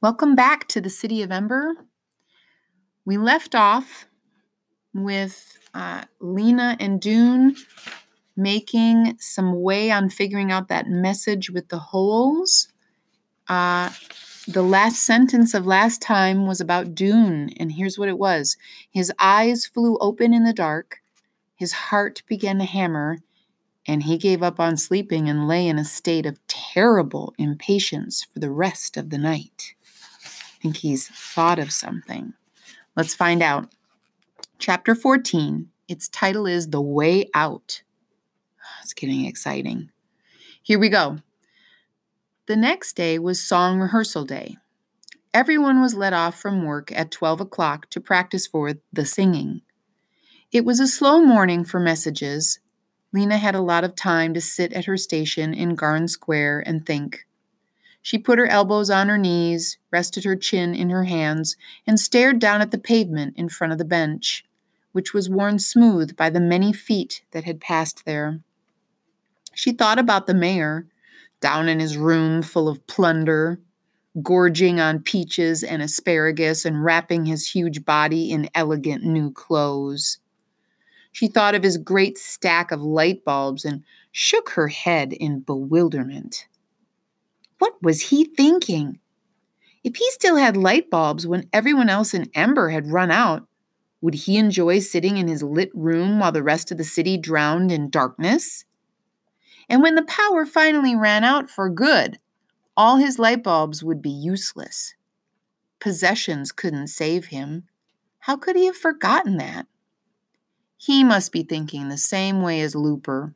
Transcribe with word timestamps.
Welcome 0.00 0.34
back 0.34 0.66
to 0.68 0.80
the 0.80 0.88
City 0.88 1.20
of 1.20 1.30
Ember. 1.30 1.74
We 3.04 3.18
left 3.18 3.54
off 3.54 4.06
with 4.94 5.58
uh, 5.74 6.04
Lina 6.20 6.78
and 6.80 7.02
Doon 7.02 7.54
making 8.34 9.18
some 9.20 9.60
way 9.60 9.90
on 9.90 10.08
figuring 10.08 10.50
out 10.50 10.68
that 10.68 10.88
message 10.88 11.50
with 11.50 11.68
the 11.68 11.78
holes. 11.78 12.68
Uh, 13.46 13.90
the 14.48 14.62
last 14.62 15.02
sentence 15.02 15.52
of 15.52 15.66
last 15.66 16.00
time 16.00 16.46
was 16.46 16.62
about 16.62 16.94
Doon, 16.94 17.50
and 17.58 17.72
here's 17.72 17.98
what 17.98 18.08
it 18.08 18.18
was 18.18 18.56
His 18.90 19.12
eyes 19.18 19.66
flew 19.66 19.98
open 19.98 20.32
in 20.32 20.44
the 20.44 20.54
dark, 20.54 21.02
his 21.54 21.72
heart 21.72 22.22
began 22.26 22.58
to 22.58 22.64
hammer, 22.64 23.18
and 23.86 24.04
he 24.04 24.18
gave 24.18 24.42
up 24.42 24.58
on 24.58 24.76
sleeping 24.76 25.28
and 25.28 25.46
lay 25.46 25.66
in 25.66 25.78
a 25.78 25.84
state 25.84 26.26
of 26.26 26.44
terrible 26.46 27.34
impatience 27.38 28.24
for 28.24 28.38
the 28.38 28.50
rest 28.50 28.96
of 28.96 29.10
the 29.10 29.18
night. 29.18 29.74
I 30.24 30.62
think 30.62 30.78
he's 30.78 31.08
thought 31.08 31.58
of 31.58 31.70
something. 31.70 32.34
Let's 32.96 33.14
find 33.14 33.42
out. 33.42 33.72
Chapter 34.58 34.94
14, 34.94 35.68
its 35.88 36.08
title 36.08 36.46
is 36.46 36.70
The 36.70 36.80
Way 36.80 37.28
Out. 37.34 37.82
It's 38.82 38.94
getting 38.94 39.24
exciting. 39.24 39.90
Here 40.62 40.78
we 40.78 40.88
go. 40.88 41.18
The 42.46 42.56
next 42.56 42.94
day 42.94 43.18
was 43.18 43.42
song 43.42 43.80
rehearsal 43.80 44.24
day. 44.24 44.56
Everyone 45.32 45.80
was 45.80 45.94
let 45.94 46.12
off 46.12 46.40
from 46.40 46.64
work 46.64 46.92
at 46.92 47.10
12 47.10 47.40
o'clock 47.40 47.90
to 47.90 48.00
practice 48.00 48.46
for 48.46 48.74
the 48.92 49.04
singing. 49.04 49.62
It 50.54 50.64
was 50.64 50.78
a 50.78 50.86
slow 50.86 51.20
morning 51.20 51.64
for 51.64 51.80
messages. 51.80 52.60
Lina 53.12 53.38
had 53.38 53.56
a 53.56 53.60
lot 53.60 53.82
of 53.82 53.96
time 53.96 54.32
to 54.34 54.40
sit 54.40 54.72
at 54.72 54.84
her 54.84 54.96
station 54.96 55.52
in 55.52 55.74
Garn 55.74 56.06
Square 56.06 56.62
and 56.64 56.86
think. 56.86 57.26
She 58.02 58.18
put 58.18 58.38
her 58.38 58.46
elbows 58.46 58.88
on 58.88 59.08
her 59.08 59.18
knees, 59.18 59.78
rested 59.90 60.22
her 60.22 60.36
chin 60.36 60.72
in 60.72 60.90
her 60.90 61.02
hands, 61.02 61.56
and 61.88 61.98
stared 61.98 62.38
down 62.38 62.60
at 62.60 62.70
the 62.70 62.78
pavement 62.78 63.34
in 63.36 63.48
front 63.48 63.72
of 63.72 63.80
the 63.80 63.84
bench, 63.84 64.44
which 64.92 65.12
was 65.12 65.28
worn 65.28 65.58
smooth 65.58 66.14
by 66.14 66.30
the 66.30 66.38
many 66.38 66.72
feet 66.72 67.24
that 67.32 67.42
had 67.42 67.60
passed 67.60 68.04
there. 68.06 68.38
She 69.54 69.72
thought 69.72 69.98
about 69.98 70.28
the 70.28 70.34
mayor 70.34 70.86
down 71.40 71.68
in 71.68 71.80
his 71.80 71.96
room 71.96 72.42
full 72.42 72.68
of 72.68 72.86
plunder, 72.86 73.58
gorging 74.22 74.78
on 74.78 75.02
peaches 75.02 75.64
and 75.64 75.82
asparagus 75.82 76.64
and 76.64 76.84
wrapping 76.84 77.26
his 77.26 77.50
huge 77.50 77.84
body 77.84 78.30
in 78.30 78.48
elegant 78.54 79.02
new 79.02 79.32
clothes. 79.32 80.20
She 81.14 81.28
thought 81.28 81.54
of 81.54 81.62
his 81.62 81.78
great 81.78 82.18
stack 82.18 82.72
of 82.72 82.82
light 82.82 83.24
bulbs 83.24 83.64
and 83.64 83.84
shook 84.10 84.50
her 84.50 84.66
head 84.66 85.12
in 85.12 85.38
bewilderment. 85.38 86.48
What 87.60 87.80
was 87.80 88.08
he 88.08 88.24
thinking? 88.24 88.98
If 89.84 89.94
he 89.94 90.10
still 90.10 90.34
had 90.34 90.56
light 90.56 90.90
bulbs 90.90 91.24
when 91.24 91.48
everyone 91.52 91.88
else 91.88 92.14
in 92.14 92.32
Ember 92.34 92.70
had 92.70 92.90
run 92.90 93.12
out, 93.12 93.46
would 94.00 94.14
he 94.14 94.38
enjoy 94.38 94.80
sitting 94.80 95.16
in 95.16 95.28
his 95.28 95.44
lit 95.44 95.70
room 95.72 96.18
while 96.18 96.32
the 96.32 96.42
rest 96.42 96.72
of 96.72 96.78
the 96.78 96.84
city 96.84 97.16
drowned 97.16 97.70
in 97.70 97.90
darkness? 97.90 98.64
And 99.68 99.82
when 99.82 99.94
the 99.94 100.02
power 100.02 100.44
finally 100.44 100.96
ran 100.96 101.22
out 101.22 101.48
for 101.48 101.70
good, 101.70 102.18
all 102.76 102.96
his 102.96 103.20
light 103.20 103.44
bulbs 103.44 103.84
would 103.84 104.02
be 104.02 104.10
useless. 104.10 104.96
Possessions 105.78 106.50
couldn't 106.50 106.88
save 106.88 107.26
him. 107.26 107.68
How 108.18 108.36
could 108.36 108.56
he 108.56 108.66
have 108.66 108.76
forgotten 108.76 109.36
that? 109.36 109.68
He 110.86 111.02
must 111.02 111.32
be 111.32 111.42
thinking 111.42 111.88
the 111.88 111.96
same 111.96 112.42
way 112.42 112.60
as 112.60 112.74
Looper. 112.74 113.32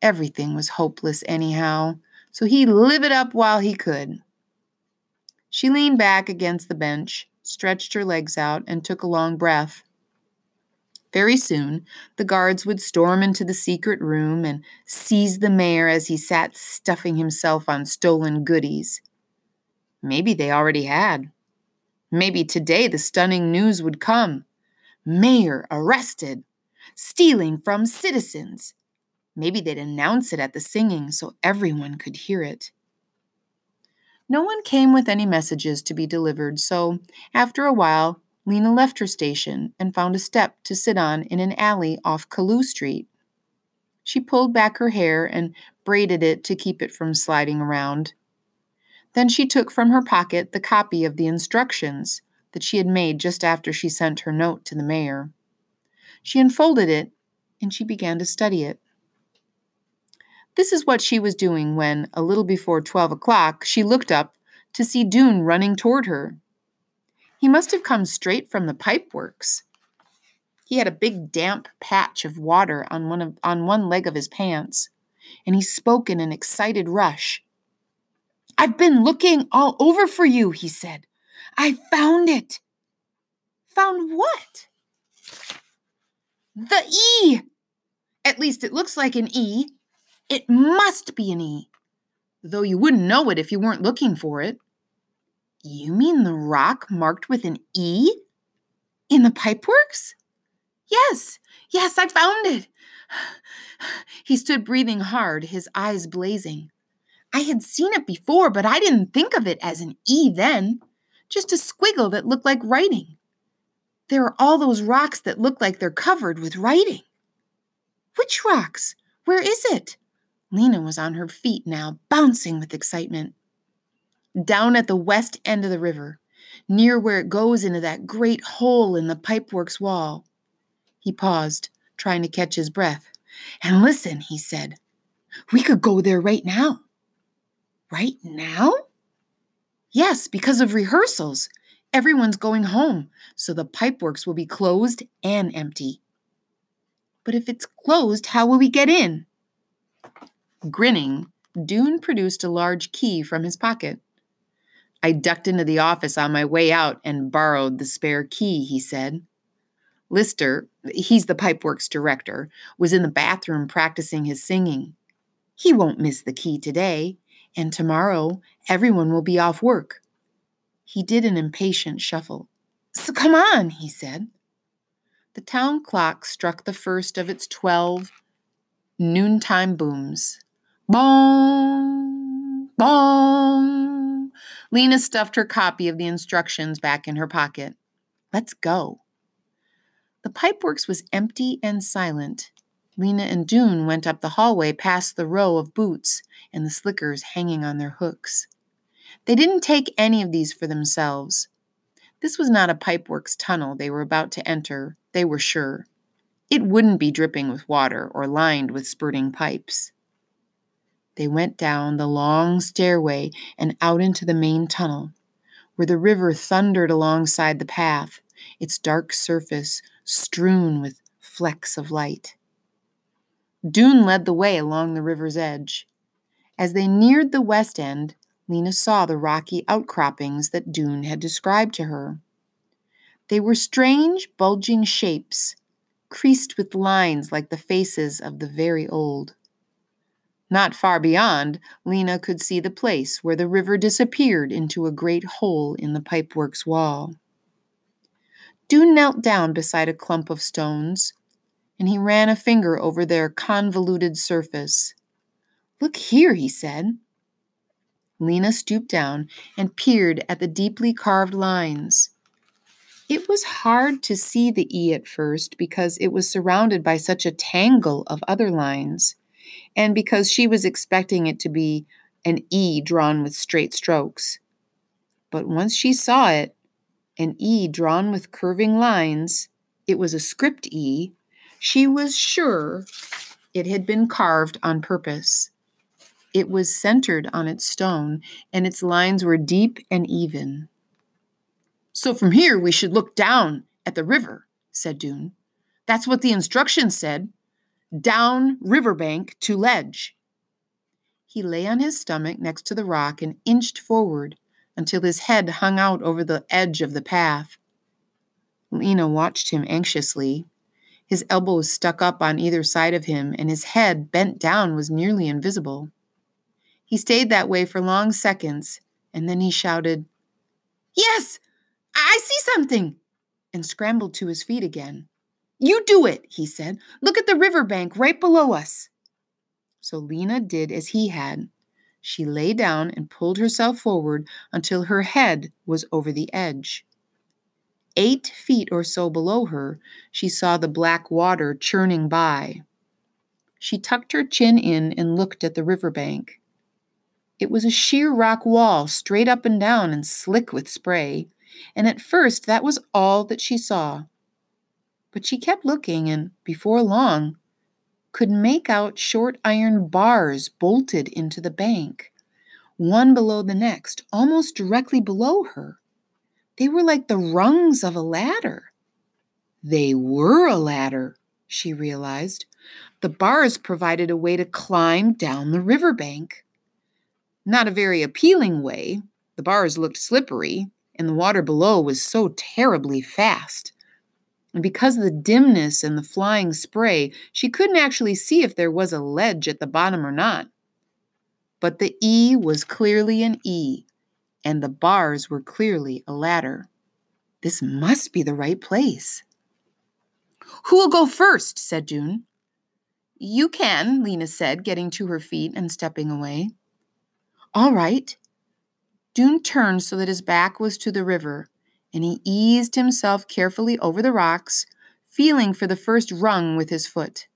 Everything 0.00 0.54
was 0.54 0.70
hopeless 0.70 1.22
anyhow, 1.26 1.98
so 2.32 2.46
he 2.46 2.64
lived 2.64 3.04
it 3.04 3.12
up 3.12 3.34
while 3.34 3.58
he 3.58 3.74
could. 3.74 4.22
She 5.50 5.68
leaned 5.68 5.98
back 5.98 6.30
against 6.30 6.70
the 6.70 6.74
bench, 6.74 7.28
stretched 7.42 7.92
her 7.92 8.02
legs 8.02 8.38
out, 8.38 8.62
and 8.66 8.82
took 8.82 9.02
a 9.02 9.06
long 9.06 9.36
breath. 9.36 9.82
Very 11.12 11.36
soon, 11.36 11.84
the 12.16 12.24
guards 12.24 12.64
would 12.64 12.80
storm 12.80 13.22
into 13.22 13.44
the 13.44 13.52
secret 13.52 14.00
room 14.00 14.46
and 14.46 14.64
seize 14.86 15.40
the 15.40 15.50
mayor 15.50 15.88
as 15.88 16.06
he 16.06 16.16
sat 16.16 16.56
stuffing 16.56 17.16
himself 17.16 17.68
on 17.68 17.84
stolen 17.84 18.42
goodies. 18.42 19.02
Maybe 20.02 20.32
they 20.32 20.50
already 20.50 20.84
had. 20.84 21.30
Maybe 22.10 22.42
today 22.42 22.88
the 22.88 22.96
stunning 22.96 23.52
news 23.52 23.82
would 23.82 24.00
come 24.00 24.46
Mayor 25.04 25.66
arrested, 25.70 26.44
stealing 26.94 27.58
from 27.58 27.86
citizens. 27.86 28.74
Maybe 29.36 29.60
they'd 29.60 29.78
announce 29.78 30.32
it 30.32 30.40
at 30.40 30.52
the 30.52 30.60
singing 30.60 31.10
so 31.10 31.34
everyone 31.42 31.96
could 31.96 32.16
hear 32.16 32.42
it. 32.42 32.70
No 34.28 34.42
one 34.42 34.62
came 34.62 34.92
with 34.94 35.08
any 35.08 35.26
messages 35.26 35.82
to 35.82 35.94
be 35.94 36.06
delivered, 36.06 36.58
so 36.58 37.00
after 37.34 37.66
a 37.66 37.72
while, 37.72 38.20
Lina 38.46 38.72
left 38.72 38.98
her 38.98 39.06
station 39.06 39.74
and 39.78 39.94
found 39.94 40.14
a 40.14 40.18
step 40.18 40.56
to 40.64 40.74
sit 40.74 40.96
on 40.96 41.22
in 41.24 41.40
an 41.40 41.52
alley 41.58 41.98
off 42.04 42.28
Kaloo 42.28 42.62
Street. 42.62 43.06
She 44.02 44.20
pulled 44.20 44.52
back 44.52 44.78
her 44.78 44.90
hair 44.90 45.24
and 45.24 45.54
braided 45.84 46.22
it 46.22 46.44
to 46.44 46.54
keep 46.54 46.82
it 46.82 46.92
from 46.92 47.14
sliding 47.14 47.60
around. 47.60 48.14
Then 49.14 49.28
she 49.28 49.46
took 49.46 49.70
from 49.70 49.90
her 49.90 50.02
pocket 50.02 50.52
the 50.52 50.60
copy 50.60 51.04
of 51.04 51.16
the 51.16 51.26
instructions 51.26 52.22
that 52.52 52.62
she 52.62 52.78
had 52.78 52.86
made 52.86 53.18
just 53.18 53.42
after 53.44 53.72
she 53.72 53.88
sent 53.88 54.20
her 54.20 54.32
note 54.32 54.64
to 54.66 54.74
the 54.74 54.82
mayor. 54.82 55.30
She 56.24 56.40
unfolded 56.40 56.88
it 56.88 57.12
and 57.62 57.72
she 57.72 57.84
began 57.84 58.18
to 58.18 58.24
study 58.24 58.64
it. 58.64 58.80
This 60.56 60.72
is 60.72 60.86
what 60.86 61.00
she 61.00 61.18
was 61.18 61.34
doing 61.34 61.76
when, 61.76 62.08
a 62.14 62.22
little 62.22 62.44
before 62.44 62.80
twelve 62.80 63.12
o'clock, 63.12 63.64
she 63.64 63.82
looked 63.82 64.10
up 64.10 64.34
to 64.72 64.84
see 64.84 65.04
Doon 65.04 65.42
running 65.42 65.76
toward 65.76 66.06
her. 66.06 66.36
He 67.38 67.46
must 67.46 67.72
have 67.72 67.82
come 67.82 68.06
straight 68.06 68.50
from 68.50 68.66
the 68.66 68.74
pipeworks. 68.74 69.62
He 70.64 70.78
had 70.78 70.88
a 70.88 70.92
big 70.92 71.30
damp 71.30 71.68
patch 71.78 72.24
of 72.24 72.38
water 72.38 72.86
on 72.90 73.08
one 73.08 73.20
of 73.20 73.38
on 73.44 73.66
one 73.66 73.88
leg 73.88 74.06
of 74.06 74.14
his 74.14 74.28
pants, 74.28 74.88
and 75.46 75.54
he 75.54 75.60
spoke 75.60 76.08
in 76.08 76.20
an 76.20 76.32
excited 76.32 76.88
rush. 76.88 77.44
I've 78.56 78.78
been 78.78 79.04
looking 79.04 79.46
all 79.52 79.76
over 79.78 80.06
for 80.06 80.24
you, 80.24 80.52
he 80.52 80.68
said. 80.68 81.06
I 81.58 81.76
found 81.90 82.30
it. 82.30 82.60
Found 83.74 84.16
what? 84.16 84.68
The 86.56 86.84
E. 87.22 87.40
At 88.24 88.38
least 88.38 88.64
it 88.64 88.72
looks 88.72 88.96
like 88.96 89.16
an 89.16 89.28
E. 89.32 89.66
It 90.28 90.48
must 90.48 91.14
be 91.14 91.32
an 91.32 91.40
E, 91.40 91.68
though 92.42 92.62
you 92.62 92.78
wouldn't 92.78 93.02
know 93.02 93.28
it 93.30 93.38
if 93.38 93.52
you 93.52 93.58
weren't 93.58 93.82
looking 93.82 94.16
for 94.16 94.40
it. 94.40 94.58
You 95.62 95.92
mean 95.92 96.24
the 96.24 96.34
rock 96.34 96.90
marked 96.90 97.28
with 97.28 97.44
an 97.44 97.58
E? 97.74 98.10
In 99.10 99.22
the 99.22 99.30
pipeworks? 99.30 100.14
Yes, 100.90 101.38
yes, 101.72 101.98
I 101.98 102.08
found 102.08 102.46
it. 102.46 102.68
He 104.24 104.36
stood 104.38 104.64
breathing 104.64 105.00
hard, 105.00 105.44
his 105.44 105.68
eyes 105.74 106.06
blazing. 106.06 106.70
I 107.34 107.40
had 107.40 107.62
seen 107.62 107.92
it 107.92 108.06
before, 108.06 108.48
but 108.48 108.64
I 108.64 108.78
didn't 108.78 109.12
think 109.12 109.36
of 109.36 109.46
it 109.46 109.58
as 109.60 109.80
an 109.82 109.96
E 110.06 110.30
then, 110.30 110.80
just 111.28 111.52
a 111.52 111.56
squiggle 111.56 112.10
that 112.12 112.24
looked 112.26 112.46
like 112.46 112.60
writing. 112.62 113.18
There 114.08 114.24
are 114.24 114.34
all 114.38 114.58
those 114.58 114.82
rocks 114.82 115.20
that 115.20 115.40
look 115.40 115.60
like 115.60 115.78
they're 115.78 115.90
covered 115.90 116.38
with 116.38 116.56
writing. 116.56 117.00
Which 118.16 118.44
rocks? 118.44 118.94
Where 119.24 119.42
is 119.42 119.64
it? 119.66 119.96
Lina 120.50 120.80
was 120.80 120.98
on 120.98 121.14
her 121.14 121.28
feet 121.28 121.66
now, 121.66 121.98
bouncing 122.08 122.60
with 122.60 122.74
excitement 122.74 123.34
down 124.42 124.74
at 124.76 124.86
the 124.86 124.96
west 124.96 125.40
end 125.44 125.64
of 125.64 125.70
the 125.70 125.78
river, 125.78 126.18
near 126.68 126.98
where 126.98 127.20
it 127.20 127.28
goes 127.28 127.64
into 127.64 127.80
that 127.80 128.06
great 128.06 128.42
hole 128.42 128.96
in 128.96 129.06
the 129.06 129.16
pipeworks 129.16 129.80
wall. 129.80 130.24
He 130.98 131.12
paused, 131.12 131.68
trying 131.96 132.22
to 132.22 132.28
catch 132.28 132.56
his 132.56 132.70
breath. 132.70 133.10
And 133.62 133.82
listen, 133.82 134.20
he 134.20 134.38
said, 134.38 134.76
we 135.52 135.62
could 135.62 135.80
go 135.80 136.00
there 136.00 136.20
right 136.20 136.44
now. 136.44 136.80
Right 137.90 138.14
now? 138.22 138.72
Yes, 139.90 140.26
because 140.26 140.60
of 140.60 140.74
rehearsals. 140.74 141.48
Everyone's 141.94 142.36
going 142.36 142.64
home, 142.64 143.08
so 143.36 143.54
the 143.54 143.64
pipeworks 143.64 144.26
will 144.26 144.34
be 144.34 144.46
closed 144.46 145.04
and 145.22 145.54
empty. 145.54 146.00
But 147.22 147.36
if 147.36 147.48
it's 147.48 147.66
closed, 147.66 148.26
how 148.26 148.46
will 148.46 148.58
we 148.58 148.68
get 148.68 148.88
in? 148.88 149.26
Grinning, 150.68 151.26
Doon 151.54 152.00
produced 152.00 152.42
a 152.42 152.48
large 152.48 152.90
key 152.90 153.22
from 153.22 153.44
his 153.44 153.56
pocket. 153.56 154.00
I 155.04 155.12
ducked 155.12 155.46
into 155.46 155.62
the 155.62 155.78
office 155.78 156.18
on 156.18 156.32
my 156.32 156.44
way 156.44 156.72
out 156.72 157.00
and 157.04 157.30
borrowed 157.30 157.78
the 157.78 157.84
spare 157.84 158.24
key, 158.24 158.64
he 158.64 158.80
said. 158.80 159.22
Lister, 160.10 160.66
he's 160.92 161.26
the 161.26 161.36
Pipeworks 161.36 161.88
director, 161.88 162.50
was 162.76 162.92
in 162.92 163.02
the 163.02 163.08
bathroom 163.08 163.68
practicing 163.68 164.24
his 164.24 164.42
singing. 164.42 164.96
He 165.54 165.72
won't 165.72 166.00
miss 166.00 166.22
the 166.22 166.32
key 166.32 166.58
today, 166.58 167.18
and 167.56 167.72
tomorrow 167.72 168.40
everyone 168.68 169.12
will 169.12 169.22
be 169.22 169.38
off 169.38 169.62
work. 169.62 170.00
He 170.84 171.02
did 171.02 171.24
an 171.24 171.36
impatient 171.36 172.00
shuffle. 172.00 172.48
So 172.92 173.12
come 173.12 173.34
on, 173.34 173.70
he 173.70 173.88
said. 173.88 174.28
The 175.34 175.40
town 175.40 175.82
clock 175.82 176.24
struck 176.24 176.64
the 176.64 176.72
first 176.72 177.18
of 177.18 177.28
its 177.28 177.46
twelve 177.46 178.12
noontime 178.98 179.74
booms. 179.74 180.38
Bong, 180.88 182.68
bong. 182.76 184.30
Lina 184.70 184.98
stuffed 184.98 185.36
her 185.36 185.44
copy 185.44 185.88
of 185.88 185.98
the 185.98 186.06
instructions 186.06 186.78
back 186.78 187.08
in 187.08 187.16
her 187.16 187.26
pocket. 187.26 187.74
Let's 188.32 188.54
go. 188.54 189.00
The 190.22 190.30
pipeworks 190.30 190.86
was 190.86 191.04
empty 191.12 191.58
and 191.62 191.82
silent. 191.82 192.50
Lina 192.96 193.24
and 193.24 193.46
Doon 193.46 193.86
went 193.86 194.06
up 194.06 194.20
the 194.20 194.30
hallway 194.30 194.72
past 194.72 195.16
the 195.16 195.26
row 195.26 195.56
of 195.56 195.74
boots 195.74 196.22
and 196.52 196.64
the 196.64 196.70
slickers 196.70 197.22
hanging 197.34 197.64
on 197.64 197.78
their 197.78 197.96
hooks. 197.98 198.46
They 199.26 199.34
didn't 199.34 199.60
take 199.62 199.94
any 199.96 200.22
of 200.22 200.32
these 200.32 200.52
for 200.52 200.66
themselves. 200.66 201.48
This 202.20 202.38
was 202.38 202.50
not 202.50 202.70
a 202.70 202.74
pipeworks 202.74 203.36
tunnel 203.38 203.74
they 203.74 203.90
were 203.90 204.00
about 204.00 204.30
to 204.32 204.48
enter, 204.48 204.96
they 205.12 205.24
were 205.24 205.38
sure. 205.38 205.86
It 206.50 206.62
wouldn't 206.62 207.00
be 207.00 207.10
dripping 207.10 207.48
with 207.48 207.68
water 207.68 208.10
or 208.14 208.26
lined 208.26 208.70
with 208.70 208.86
spurting 208.86 209.32
pipes. 209.32 209.92
They 211.16 211.28
went 211.28 211.56
down 211.56 211.96
the 211.96 212.06
long 212.06 212.60
stairway 212.60 213.30
and 213.56 213.76
out 213.80 214.00
into 214.00 214.24
the 214.24 214.34
main 214.34 214.66
tunnel, 214.66 215.12
where 215.76 215.86
the 215.86 215.98
river 215.98 216.32
thundered 216.32 216.90
alongside 216.90 217.58
the 217.58 217.64
path, 217.64 218.20
its 218.60 218.78
dark 218.78 219.12
surface 219.12 219.80
strewn 220.04 220.80
with 220.82 221.00
flecks 221.20 221.78
of 221.78 221.90
light. 221.90 222.36
Doon 223.68 224.04
led 224.04 224.24
the 224.24 224.32
way 224.32 224.58
along 224.58 224.94
the 224.94 225.02
river's 225.02 225.36
edge. 225.36 225.88
As 226.58 226.72
they 226.72 226.86
neared 226.86 227.32
the 227.32 227.40
west 227.40 227.80
end, 227.80 228.14
Lina 228.48 228.72
saw 228.72 229.06
the 229.06 229.16
rocky 229.16 229.64
outcroppings 229.68 230.50
that 230.50 230.70
Doon 230.72 231.04
had 231.04 231.20
described 231.20 231.74
to 231.74 231.84
her. 231.84 232.18
They 233.28 233.40
were 233.40 233.54
strange, 233.54 234.28
bulging 234.36 234.84
shapes, 234.84 235.56
creased 236.10 236.56
with 236.58 236.74
lines 236.74 237.32
like 237.32 237.48
the 237.48 237.56
faces 237.56 238.20
of 238.20 238.38
the 238.38 238.48
very 238.48 238.86
old. 238.88 239.34
Not 240.50 240.74
far 240.74 241.00
beyond, 241.00 241.58
Lina 241.84 242.18
could 242.18 242.40
see 242.40 242.60
the 242.60 242.70
place 242.70 243.24
where 243.24 243.34
the 243.34 243.48
river 243.48 243.78
disappeared 243.78 244.52
into 244.52 244.86
a 244.86 244.92
great 244.92 245.24
hole 245.24 245.74
in 245.74 245.94
the 245.94 246.00
pipeworks 246.00 246.66
wall. 246.66 247.14
Doon 248.68 248.94
knelt 248.94 249.22
down 249.22 249.52
beside 249.52 249.88
a 249.88 249.94
clump 249.94 250.30
of 250.30 250.42
stones, 250.42 251.14
and 251.78 251.88
he 251.88 251.98
ran 251.98 252.28
a 252.28 252.36
finger 252.36 252.78
over 252.80 253.04
their 253.04 253.28
convoluted 253.28 254.16
surface. 254.16 254.94
Look 255.80 255.96
here, 255.96 256.34
he 256.34 256.48
said. 256.48 256.98
Lina 258.18 258.52
stooped 258.52 258.88
down 258.88 259.28
and 259.56 259.76
peered 259.76 260.24
at 260.28 260.38
the 260.38 260.46
deeply 260.46 260.92
carved 260.92 261.34
lines. 261.34 262.10
It 263.08 263.28
was 263.28 263.44
hard 263.44 264.02
to 264.04 264.16
see 264.16 264.50
the 264.50 264.68
E 264.76 264.94
at 264.94 265.06
first 265.06 265.58
because 265.58 265.98
it 265.98 266.08
was 266.08 266.30
surrounded 266.30 266.82
by 266.82 266.96
such 266.96 267.26
a 267.26 267.32
tangle 267.32 268.02
of 268.06 268.24
other 268.26 268.50
lines, 268.50 269.16
and 269.76 269.94
because 269.94 270.30
she 270.30 270.46
was 270.46 270.64
expecting 270.64 271.26
it 271.26 271.38
to 271.40 271.48
be 271.48 271.86
an 272.24 272.38
E 272.50 272.80
drawn 272.80 273.22
with 273.22 273.34
straight 273.34 273.74
strokes. 273.74 274.38
But 275.30 275.46
once 275.46 275.74
she 275.74 275.92
saw 275.92 276.30
it, 276.30 276.56
an 277.18 277.36
E 277.38 277.68
drawn 277.68 278.10
with 278.10 278.30
curving 278.30 278.78
lines, 278.78 279.48
it 279.86 279.98
was 279.98 280.14
a 280.14 280.20
script 280.20 280.66
E, 280.70 281.12
she 281.58 281.86
was 281.86 282.16
sure 282.16 282.84
it 283.52 283.66
had 283.66 283.84
been 283.84 284.08
carved 284.08 284.58
on 284.62 284.80
purpose. 284.80 285.50
It 286.34 286.50
was 286.50 286.76
centered 286.76 287.30
on 287.32 287.46
its 287.46 287.64
stone, 287.64 288.20
and 288.52 288.66
its 288.66 288.82
lines 288.82 289.24
were 289.24 289.38
deep 289.38 289.78
and 289.88 290.04
even. 290.10 290.68
So 291.92 292.12
from 292.12 292.32
here 292.32 292.58
we 292.58 292.72
should 292.72 292.92
look 292.92 293.14
down 293.14 293.64
at 293.86 293.94
the 293.94 294.02
river, 294.02 294.48
said 294.72 294.98
Doon. 294.98 295.32
That's 295.86 296.08
what 296.08 296.22
the 296.22 296.32
instructions 296.32 296.98
said. 296.98 297.28
Down 297.98 298.58
riverbank 298.60 299.36
to 299.40 299.56
ledge. 299.56 300.16
He 301.24 301.40
lay 301.40 301.68
on 301.68 301.78
his 301.78 302.00
stomach 302.00 302.40
next 302.40 302.66
to 302.66 302.74
the 302.74 302.84
rock 302.84 303.22
and 303.22 303.36
inched 303.44 303.78
forward 303.78 304.36
until 304.76 305.02
his 305.02 305.20
head 305.20 305.48
hung 305.48 305.78
out 305.78 306.02
over 306.02 306.24
the 306.24 306.44
edge 306.50 306.82
of 306.82 306.94
the 306.94 307.02
path. 307.02 307.56
Lina 308.72 309.06
watched 309.06 309.50
him 309.50 309.64
anxiously. 309.68 310.46
His 311.06 311.24
elbows 311.30 311.70
stuck 311.70 312.02
up 312.02 312.20
on 312.20 312.40
either 312.40 312.64
side 312.64 312.94
of 312.94 313.04
him, 313.04 313.36
and 313.38 313.48
his 313.48 313.64
head, 313.64 314.10
bent 314.10 314.40
down, 314.40 314.74
was 314.74 314.90
nearly 314.90 315.28
invisible. 315.28 315.90
He 316.94 316.98
stayed 316.98 317.28
that 317.30 317.48
way 317.48 317.64
for 317.64 317.80
long 317.80 318.12
seconds, 318.12 318.80
and 319.12 319.28
then 319.28 319.40
he 319.40 319.50
shouted, 319.50 320.04
Yes, 320.94 321.40
I 321.92 322.20
see 322.22 322.52
something, 322.54 322.94
and 323.52 323.66
scrambled 323.66 324.14
to 324.14 324.28
his 324.28 324.44
feet 324.44 324.62
again. 324.62 325.08
You 325.58 325.82
do 325.86 326.06
it, 326.06 326.24
he 326.30 326.46
said. 326.46 326.78
Look 327.02 327.18
at 327.18 327.26
the 327.26 327.34
river 327.34 327.64
bank 327.64 327.96
right 327.96 328.20
below 328.20 328.52
us. 328.52 328.90
So 329.80 329.98
Lina 329.98 330.38
did 330.38 330.70
as 330.70 330.90
he 330.90 331.08
had. 331.08 331.48
She 332.00 332.24
lay 332.24 332.52
down 332.52 332.92
and 332.92 333.10
pulled 333.10 333.38
herself 333.38 333.80
forward 333.80 334.28
until 334.52 334.84
her 334.84 335.02
head 335.02 335.50
was 335.66 335.84
over 335.90 336.12
the 336.12 336.32
edge. 336.32 336.86
Eight 337.96 338.28
feet 338.28 338.68
or 338.70 338.84
so 338.84 339.10
below 339.10 339.46
her, 339.46 339.80
she 340.12 340.28
saw 340.28 340.58
the 340.58 340.68
black 340.68 341.10
water 341.10 341.56
churning 341.56 342.08
by. 342.08 342.60
She 343.58 343.80
tucked 343.80 344.12
her 344.12 344.22
chin 344.22 344.58
in 344.58 344.92
and 344.92 345.16
looked 345.16 345.42
at 345.42 345.56
the 345.56 345.64
river 345.64 345.90
bank. 345.90 346.38
It 347.38 347.50
was 347.50 347.64
a 347.64 347.70
sheer 347.70 348.12
rock 348.12 348.46
wall, 348.46 348.86
straight 348.86 349.28
up 349.28 349.44
and 349.44 349.60
down 349.60 349.92
and 349.92 350.06
slick 350.06 350.52
with 350.52 350.68
spray 350.68 351.28
and 351.74 351.86
at 351.86 352.00
first 352.00 352.46
that 352.46 352.64
was 352.64 352.78
all 352.92 353.24
that 353.24 353.40
she 353.40 353.58
saw. 353.58 354.04
But 355.12 355.24
she 355.24 355.38
kept 355.38 355.64
looking, 355.64 356.08
and 356.10 356.32
before 356.42 356.82
long, 356.82 357.36
could 358.12 358.30
make 358.30 358.68
out 358.68 358.98
short 358.98 359.38
iron 359.44 359.88
bars 359.88 360.48
bolted 360.48 361.08
into 361.08 361.40
the 361.40 361.50
bank, 361.50 362.12
one 362.76 363.14
below 363.14 363.42
the 363.42 363.54
next, 363.54 364.02
almost 364.12 364.56
directly 364.56 365.00
below 365.00 365.44
her. 365.54 365.78
They 366.58 366.68
were 366.68 366.82
like 366.82 367.08
the 367.08 367.18
rungs 367.18 367.82
of 367.82 367.96
a 367.96 368.00
ladder. 368.00 368.72
They 369.62 369.94
were 369.94 370.46
a 370.46 370.56
ladder, 370.56 371.16
she 371.46 371.72
realized. 371.72 372.46
The 373.00 373.08
bars 373.08 373.58
provided 373.58 374.10
a 374.10 374.16
way 374.16 374.36
to 374.36 374.44
climb 374.44 375.12
down 375.12 375.50
the 375.50 375.60
riverbank. 375.60 376.43
Not 377.46 377.68
a 377.68 377.72
very 377.72 378.02
appealing 378.02 378.62
way. 378.62 379.02
The 379.36 379.42
bars 379.42 379.76
looked 379.76 379.98
slippery, 379.98 380.68
and 380.94 381.08
the 381.08 381.14
water 381.14 381.42
below 381.42 381.80
was 381.80 382.02
so 382.02 382.28
terribly 382.28 383.00
fast. 383.00 383.72
And 384.52 384.62
because 384.62 384.96
of 384.96 385.02
the 385.02 385.10
dimness 385.10 385.82
and 385.82 385.98
the 385.98 386.02
flying 386.02 386.52
spray, 386.52 387.12
she 387.32 387.50
couldn't 387.50 387.76
actually 387.76 388.14
see 388.14 388.42
if 388.42 388.54
there 388.54 388.70
was 388.70 388.92
a 388.92 389.00
ledge 389.00 389.48
at 389.48 389.58
the 389.58 389.66
bottom 389.66 390.06
or 390.06 390.12
not. 390.12 390.46
But 391.60 391.80
the 391.80 391.96
E 392.00 392.36
was 392.36 392.62
clearly 392.62 393.22
an 393.22 393.40
E, 393.42 393.84
and 394.44 394.62
the 394.62 394.68
bars 394.68 395.28
were 395.28 395.40
clearly 395.40 396.04
a 396.06 396.12
ladder. 396.12 396.68
This 397.42 397.60
must 397.60 398.12
be 398.12 398.22
the 398.22 398.34
right 398.34 398.60
place. 398.60 399.24
Who'll 400.66 400.88
go 400.88 401.06
first? 401.06 401.58
said 401.58 401.86
Doon. 401.86 402.24
You 403.18 403.48
can, 403.48 404.02
Lina 404.02 404.26
said, 404.26 404.64
getting 404.64 404.90
to 404.90 405.06
her 405.08 405.20
feet 405.20 405.52
and 405.54 405.70
stepping 405.70 406.10
away. 406.10 406.50
All 407.56 407.72
right, 407.72 408.16
Doon 409.14 409.40
turned 409.40 409.84
so 409.84 409.96
that 409.96 410.08
his 410.08 410.22
back 410.22 410.58
was 410.58 410.76
to 410.78 410.90
the 410.90 411.04
river, 411.04 411.48
and 411.92 412.02
he 412.02 412.20
eased 412.24 412.74
himself 412.74 413.28
carefully 413.28 413.78
over 413.78 414.02
the 414.02 414.10
rocks, 414.10 414.66
feeling 415.08 415.54
for 415.54 415.68
the 415.68 415.76
first 415.76 416.10
rung 416.10 416.56
with 416.56 416.70
his 416.70 416.88
foot. 416.88 417.28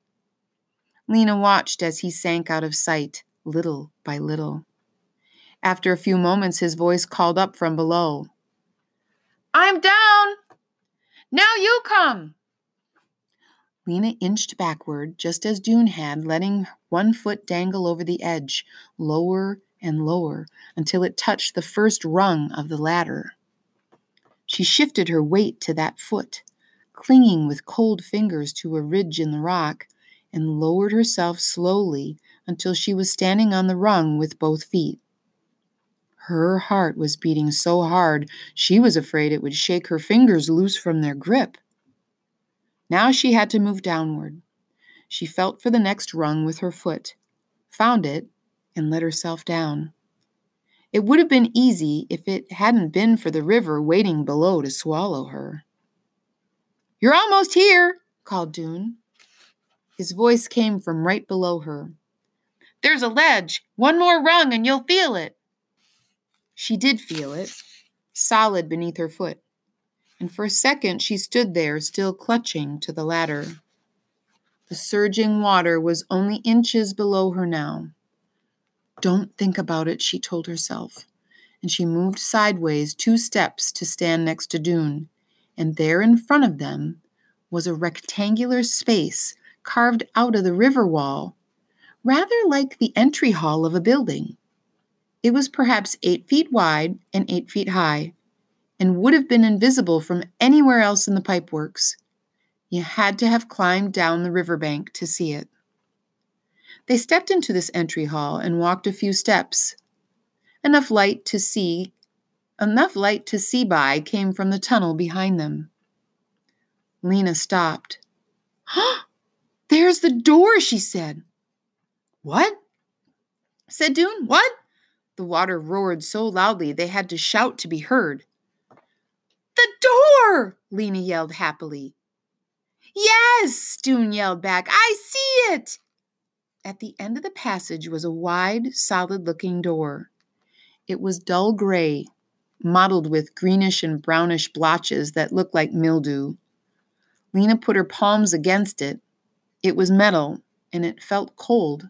Lina 1.07 1.39
watched 1.39 1.85
as 1.85 2.01
he 2.01 2.11
sank 2.11 2.51
out 2.51 2.65
of 2.65 2.75
sight, 2.75 3.23
little 3.45 3.93
by 4.03 4.19
little. 4.19 4.65
After 5.63 5.93
a 5.93 5.97
few 5.97 6.19
moments, 6.19 6.59
his 6.59 6.75
voice 6.75 7.07
called 7.07 7.39
up 7.39 7.55
from 7.55 7.77
below 7.77 8.27
I'm 9.55 9.79
down! 9.81 10.27
Now 11.31 11.55
you 11.57 11.81
come! 11.85 12.35
Lina 13.87 14.15
inched 14.21 14.57
backward, 14.57 15.17
just 15.17 15.47
as 15.47 15.61
Doon 15.61 15.87
had, 15.87 16.27
letting 16.27 16.67
one 16.89 17.15
foot 17.15 17.47
dangle 17.47 17.87
over 17.87 18.03
the 18.03 18.23
edge, 18.23 18.67
lower 18.99 19.61
and 19.81 20.05
lower 20.05 20.47
until 20.77 21.03
it 21.03 21.17
touched 21.17 21.55
the 21.55 21.63
first 21.63 22.05
rung 22.05 22.53
of 22.53 22.69
the 22.69 22.77
ladder. 22.77 23.33
She 24.47 24.65
shifted 24.65 25.09
her 25.09 25.23
weight 25.23 25.61
to 25.63 25.75
that 25.75 25.99
foot, 26.01 26.43
clinging 26.93 27.47
with 27.47 27.67
cold 27.67 28.03
fingers 28.03 28.53
to 28.55 28.77
a 28.77 28.83
ridge 28.83 29.21
in 29.21 29.31
the 29.31 29.41
rock, 29.41 29.87
and 30.33 30.61
lowered 30.61 30.93
herself 30.93 31.41
slowly 31.41 32.19
until 32.47 32.75
she 32.75 32.95
was 32.95 33.11
standing 33.11 33.53
on 33.53 33.67
the 33.67 33.77
rung 33.77 34.19
with 34.19 34.39
both 34.39 34.65
feet. 34.65 34.99
Her 36.29 36.59
heart 36.59 36.97
was 36.99 37.17
beating 37.17 37.51
so 37.51 37.83
hard 37.83 38.29
she 38.55 38.79
was 38.79 38.97
afraid 38.97 39.33
it 39.33 39.43
would 39.43 39.55
shake 39.55 39.87
her 39.87 39.99
fingers 39.99 40.51
loose 40.51 40.77
from 40.77 41.01
their 41.01 41.15
grip. 41.15 41.57
Now 42.91 43.13
she 43.13 43.33
had 43.33 43.49
to 43.51 43.59
move 43.59 43.81
downward. 43.81 44.43
She 45.09 45.25
felt 45.25 45.63
for 45.63 45.71
the 45.71 45.79
next 45.79 46.13
rung 46.13 46.45
with 46.45 46.59
her 46.59 46.71
foot, 46.71 47.15
found 47.71 48.05
it, 48.05 48.29
and 48.79 48.91
let 48.91 49.03
herself 49.03 49.45
down. 49.45 49.93
It 50.93 51.05
would 51.05 51.19
have 51.19 51.29
been 51.29 51.51
easy 51.55 52.07
if 52.09 52.27
it 52.27 52.53
hadn't 52.53 52.91
been 52.91 53.17
for 53.17 53.31
the 53.31 53.43
river 53.43 53.83
waiting 53.83 54.25
below 54.25 54.63
to 54.63 54.71
swallow 54.71 55.27
her. 55.27 55.65
You're 57.01 57.15
almost 57.15 57.55
here, 57.55 57.99
called 58.25 58.53
Doon. 58.53 58.97
His 59.99 60.13
voice 60.13 60.49
came 60.49 60.81
from 60.81 61.07
right 61.07 61.27
below 61.29 61.61
her. 61.61 61.93
There's 62.83 63.03
a 63.03 63.09
ledge. 63.09 63.65
One 63.77 63.99
more 63.99 64.23
rung 64.23 64.55
and 64.55 64.65
you'll 64.65 64.85
feel 64.85 65.15
it. 65.17 65.37
She 66.55 66.77
did 66.77 67.01
feel 67.01 67.33
it, 67.35 67.53
solid 68.13 68.69
beneath 68.69 68.97
her 68.97 69.09
foot. 69.09 69.41
And 70.19 70.33
for 70.33 70.47
a 70.47 70.51
second 70.51 71.03
she 71.03 71.17
stood 71.17 71.55
there, 71.55 71.79
still 71.81 72.13
clutching 72.13 72.81
to 72.81 72.93
the 72.93 73.05
ladder. 73.05 73.47
The 74.69 74.75
surging 74.75 75.41
water 75.41 75.81
was 75.81 76.05
only 76.11 76.37
inches 76.37 76.95
below 76.95 77.33
her 77.33 77.47
now. 77.47 77.89
Don't 79.01 79.37
think 79.37 79.59
about 79.59 79.89
it, 79.89 80.03
she 80.03 80.19
told 80.19 80.47
herself. 80.47 81.07
And 81.63 81.71
she 81.71 81.85
moved 81.85 82.19
sideways 82.19 82.95
two 82.95 83.17
steps 83.17 83.73
to 83.73 83.87
stand 83.87 84.25
next 84.25 84.49
to 84.49 84.59
Doon. 84.59 85.09
And 85.57 85.77
there 85.77 86.01
in 86.03 86.17
front 86.17 86.45
of 86.45 86.59
them 86.59 87.01
was 87.51 87.67
a 87.67 87.75
rectangular 87.75 88.63
space 88.63 89.35
carved 89.63 90.05
out 90.15 90.35
of 90.35 90.45
the 90.45 90.55
river 90.55 90.87
wall, 90.87 91.37
rather 92.05 92.37
like 92.47 92.79
the 92.79 92.93
entry 92.97 93.33
hall 93.33 93.67
of 93.67 93.75
a 93.75 93.81
building. 93.81 94.37
It 95.23 95.33
was 95.33 95.49
perhaps 95.49 95.97
eight 96.03 96.29
feet 96.29 96.53
wide 96.53 96.99
and 97.13 97.29
eight 97.29 97.51
feet 97.51 97.71
high, 97.71 98.15
and 98.79 98.97
would 98.97 99.15
have 99.15 99.29
been 99.29 99.45
invisible 99.45 100.01
from 100.01 100.23
anywhere 100.41 100.81
else 100.81 101.09
in 101.09 101.15
the 101.15 101.21
pipeworks. 101.21 101.97
You 102.71 102.83
had 102.83 103.19
to 103.19 103.27
have 103.27 103.49
climbed 103.49 103.93
down 103.93 104.23
the 104.23 104.31
riverbank 104.31 104.93
to 104.95 105.07
see 105.07 105.33
it. 105.33 105.49
They 106.89 106.97
stepped 106.97 107.31
into 107.31 107.53
this 107.53 107.71
entry 107.75 108.07
hall 108.07 108.39
and 108.39 108.59
walked 108.59 108.87
a 108.87 108.93
few 108.93 109.13
steps. 109.13 109.77
Enough 110.65 110.91
light 110.91 111.25
to 111.27 111.39
see 111.39 111.93
enough 112.61 112.97
light 112.97 113.25
to 113.27 113.39
see 113.39 113.65
by 113.65 114.01
came 114.01 114.33
from 114.33 114.51
the 114.51 114.59
tunnel 114.59 114.95
behind 114.95 115.39
them. 115.39 115.71
Lina 117.03 117.35
stopped. 117.35 117.99
There's 119.69 120.01
the 120.01 120.11
door, 120.11 120.59
she 120.61 120.79
said. 120.79 121.23
What? 122.23 122.55
said 123.69 123.95
Doon. 123.95 124.27
What? 124.27 124.51
The 125.17 125.25
water 125.25 125.61
roared 125.61 126.03
so 126.03 126.27
loudly 126.27 126.73
they 126.73 126.87
had 126.87 127.09
to 127.11 127.17
shout 127.19 127.59
to 127.59 127.69
be 127.69 127.79
heard. 127.79 128.25
The 129.57 129.69
door! 129.81 130.57
Lina 130.71 130.99
yelled 130.99 131.33
happily. 131.33 131.95
Yes, 132.95 133.77
Doon 133.83 134.13
yelled 134.13 134.41
back. 134.41 134.69
I 134.71 134.97
see 135.05 135.55
it. 135.55 135.79
At 136.65 136.81
the 136.81 136.95
end 136.99 137.17
of 137.17 137.23
the 137.23 137.31
passage 137.31 137.89
was 137.89 138.05
a 138.05 138.11
wide, 138.11 138.75
solid 138.75 139.27
looking 139.27 139.63
door. 139.63 140.11
It 140.87 141.01
was 141.01 141.19
dull 141.19 141.53
gray, 141.53 142.07
mottled 142.63 143.09
with 143.09 143.35
greenish 143.35 143.83
and 143.83 144.03
brownish 144.03 144.53
blotches 144.53 145.13
that 145.13 145.33
looked 145.33 145.55
like 145.55 145.73
mildew. 145.73 146.35
Lina 147.33 147.57
put 147.57 147.77
her 147.77 147.85
palms 147.85 148.33
against 148.33 148.83
it. 148.83 149.01
It 149.63 149.77
was 149.77 149.91
metal, 149.91 150.43
and 150.73 150.85
it 150.85 151.03
felt 151.03 151.37
cold. 151.37 151.89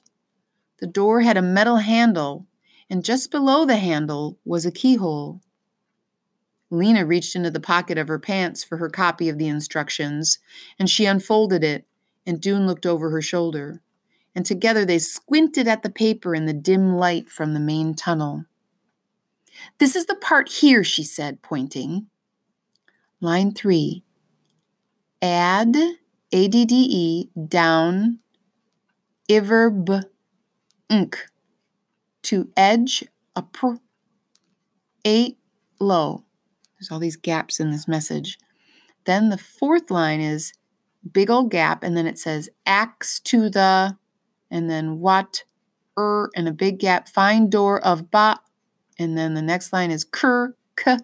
The 0.81 0.87
door 0.87 1.23
had 1.23 1.37
a 1.37 1.43
metal 1.43 1.79
handle, 1.79 2.47
and 2.91 3.05
just 3.05 3.31
below 3.31 3.65
the 3.65 3.77
handle 3.77 4.39
was 4.45 4.65
a 4.67 4.73
keyhole. 4.73 5.41
Lina 6.71 7.07
reached 7.07 7.35
into 7.35 7.51
the 7.51 7.61
pocket 7.61 7.97
of 7.97 8.09
her 8.09 8.19
pants 8.19 8.63
for 8.63 8.77
her 8.77 8.91
copy 8.91 9.29
of 9.29 9.39
the 9.39 9.49
instructions, 9.49 10.39
and 10.79 10.89
she 10.91 11.07
unfolded 11.07 11.65
it, 11.65 11.87
and 12.27 12.41
Doon 12.41 12.67
looked 12.67 12.85
over 12.85 13.11
her 13.11 13.23
shoulder. 13.23 13.81
And 14.35 14.47
together 14.47 14.85
they 14.85 14.99
squinted 14.99 15.67
at 15.67 15.83
the 15.83 15.91
paper 15.91 16.35
in 16.35 16.47
the 16.47 16.53
dim 16.53 16.97
light 16.97 17.29
from 17.29 17.55
the 17.55 17.61
main 17.61 17.95
tunnel. 17.95 18.45
This 19.79 19.97
is 19.97 20.07
the 20.07 20.15
part 20.15 20.49
here, 20.49 20.85
she 20.85 21.03
said, 21.03 21.43
pointing. 21.43 22.07
Line 23.21 23.53
three. 23.53 24.05
Add 25.21 25.77
ADDE 26.33 27.31
down 27.49 28.21
Iverb 29.29 30.05
ink 30.89 31.27
to 32.23 32.51
edge 32.57 33.05
upper 33.35 33.79
eight 35.05 35.39
low. 35.81 36.25
There's 36.79 36.91
all 36.91 36.99
these 36.99 37.17
gaps 37.17 37.59
in 37.59 37.71
this 37.71 37.89
message. 37.89 38.39
Then 39.05 39.29
the 39.31 39.39
fourth 39.39 39.91
line 39.91 40.21
is 40.21 40.53
big 41.11 41.31
old 41.31 41.51
gap, 41.51 41.83
and 41.83 41.97
then 41.97 42.07
it 42.07 42.19
says 42.19 42.49
axe 42.67 43.19
to 43.21 43.49
the, 43.51 43.97
and 44.51 44.71
then 44.71 45.01
what, 45.01 45.45
er, 45.99 46.31
and 46.35 46.49
a 46.49 46.53
big 46.53 46.79
gap, 46.79 47.09
find 47.09 47.51
door 47.51 47.85
of 47.85 48.11
ba, 48.11 48.41
and 48.99 49.17
then 49.17 49.35
the 49.35 49.43
next 49.43 49.73
line 49.73 49.91
is 49.91 50.05
ker, 50.05 50.57
k, 50.77 50.99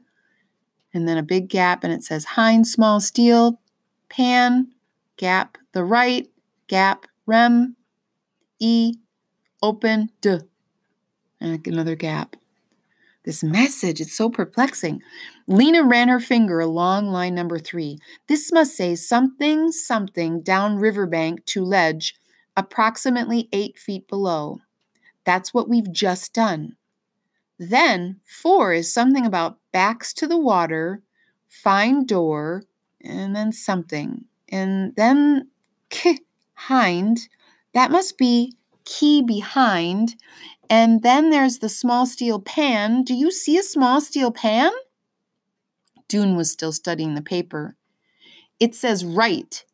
and 0.93 1.09
then 1.09 1.19
a 1.19 1.23
big 1.23 1.49
gap, 1.49 1.85
and 1.85 1.93
it 1.93 2.03
says 2.03 2.25
hind 2.25 2.67
small 2.67 3.01
steel, 3.01 3.61
pan, 4.09 4.69
gap, 5.17 5.59
the 5.73 5.85
right, 5.85 6.29
gap, 6.69 7.07
rem, 7.27 7.77
e, 8.59 8.95
open, 9.63 10.11
d, 10.21 10.39
and 11.41 11.67
another 11.67 11.97
gap. 11.97 12.37
This 13.25 13.43
message, 13.43 14.03
it's 14.03 14.15
so 14.15 14.29
perplexing. 14.29 15.01
Lina 15.47 15.83
ran 15.83 16.09
her 16.09 16.21
finger 16.21 16.61
along 16.61 17.09
line 17.09 17.35
number 17.35 17.59
three. 17.59 17.99
This 18.29 18.53
must 18.53 18.77
say 18.77 18.95
something, 18.95 19.73
something 19.73 20.43
down 20.43 20.77
riverbank 20.77 21.47
to 21.47 21.65
ledge, 21.65 22.15
approximately 22.57 23.49
eight 23.53 23.79
feet 23.79 24.09
below. 24.09 24.61
That's 25.25 25.55
what 25.55 25.69
we've 25.69 25.93
just 25.93 26.33
done. 26.33 26.77
Then 27.59 28.21
four 28.25 28.73
is 28.73 28.93
something 28.93 29.25
about 29.25 29.59
backs 29.73 30.13
to 30.15 30.27
the 30.27 30.39
water, 30.39 31.03
find 31.49 32.07
door, 32.07 32.65
and 33.03 33.35
then 33.35 33.53
something. 33.53 34.25
And 34.49 34.95
then 34.97 35.49
k, 35.91 36.19
hind, 36.55 37.29
that 37.73 37.91
must 37.91 38.19
be 38.19 38.57
key 38.85 39.23
behind. 39.23 40.17
And 40.69 41.03
then 41.03 41.31
there's 41.31 41.59
the 41.59 41.69
small 41.69 42.07
steel 42.07 42.41
pan. 42.41 43.03
Do 43.03 43.15
you 43.15 43.31
see 43.31 43.57
a 43.57 43.63
small 43.63 44.01
steel 44.01 44.31
pan? 44.31 44.73
Doon 46.09 46.37
was 46.37 46.51
still 46.51 46.73
studying 46.73 47.15
the 47.15 47.23
paper. 47.23 47.77
It 48.61 48.75
says 48.75 49.05
right. 49.05 49.65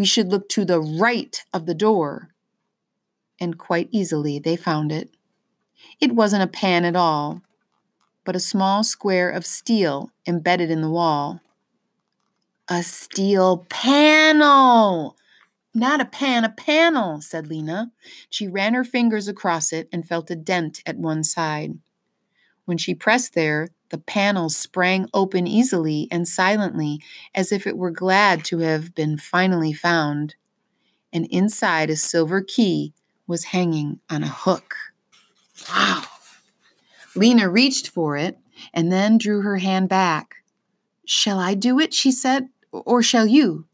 We 0.00 0.06
should 0.06 0.28
look 0.28 0.48
to 0.48 0.64
the 0.64 0.80
right 0.80 1.44
of 1.52 1.66
the 1.66 1.74
door. 1.74 2.30
And 3.38 3.58
quite 3.58 3.90
easily 3.90 4.38
they 4.38 4.56
found 4.56 4.92
it. 4.92 5.10
It 6.00 6.14
wasn't 6.14 6.42
a 6.42 6.46
pan 6.46 6.86
at 6.86 6.96
all, 6.96 7.42
but 8.24 8.34
a 8.34 8.40
small 8.40 8.82
square 8.82 9.28
of 9.28 9.44
steel 9.44 10.10
embedded 10.26 10.70
in 10.70 10.80
the 10.80 10.88
wall. 10.88 11.42
A 12.66 12.82
steel 12.82 13.66
panel! 13.68 15.18
Not 15.74 16.00
a 16.00 16.06
pan, 16.06 16.44
a 16.44 16.48
panel, 16.48 17.20
said 17.20 17.48
Lina. 17.48 17.92
She 18.30 18.48
ran 18.48 18.72
her 18.72 18.84
fingers 18.84 19.28
across 19.28 19.70
it 19.70 19.86
and 19.92 20.08
felt 20.08 20.30
a 20.30 20.34
dent 20.34 20.80
at 20.86 20.96
one 20.96 21.22
side. 21.24 21.74
When 22.64 22.78
she 22.78 22.94
pressed 22.94 23.34
there, 23.34 23.68
the 23.90 23.98
panel 23.98 24.48
sprang 24.48 25.08
open 25.12 25.46
easily 25.46 26.08
and 26.10 26.26
silently, 26.26 27.00
as 27.34 27.52
if 27.52 27.66
it 27.66 27.76
were 27.76 27.90
glad 27.90 28.44
to 28.46 28.58
have 28.58 28.94
been 28.94 29.18
finally 29.18 29.72
found. 29.72 30.36
And 31.12 31.26
inside 31.26 31.90
a 31.90 31.96
silver 31.96 32.40
key 32.40 32.94
was 33.26 33.44
hanging 33.44 34.00
on 34.08 34.22
a 34.22 34.28
hook. 34.28 34.74
Wow! 35.68 36.04
Lina 37.14 37.48
reached 37.48 37.88
for 37.88 38.16
it 38.16 38.38
and 38.72 38.92
then 38.92 39.18
drew 39.18 39.42
her 39.42 39.58
hand 39.58 39.88
back. 39.88 40.36
Shall 41.04 41.38
I 41.38 41.54
do 41.54 41.80
it? 41.80 41.92
she 41.92 42.12
said, 42.12 42.48
or 42.70 43.02
shall 43.02 43.26
you? 43.26 43.66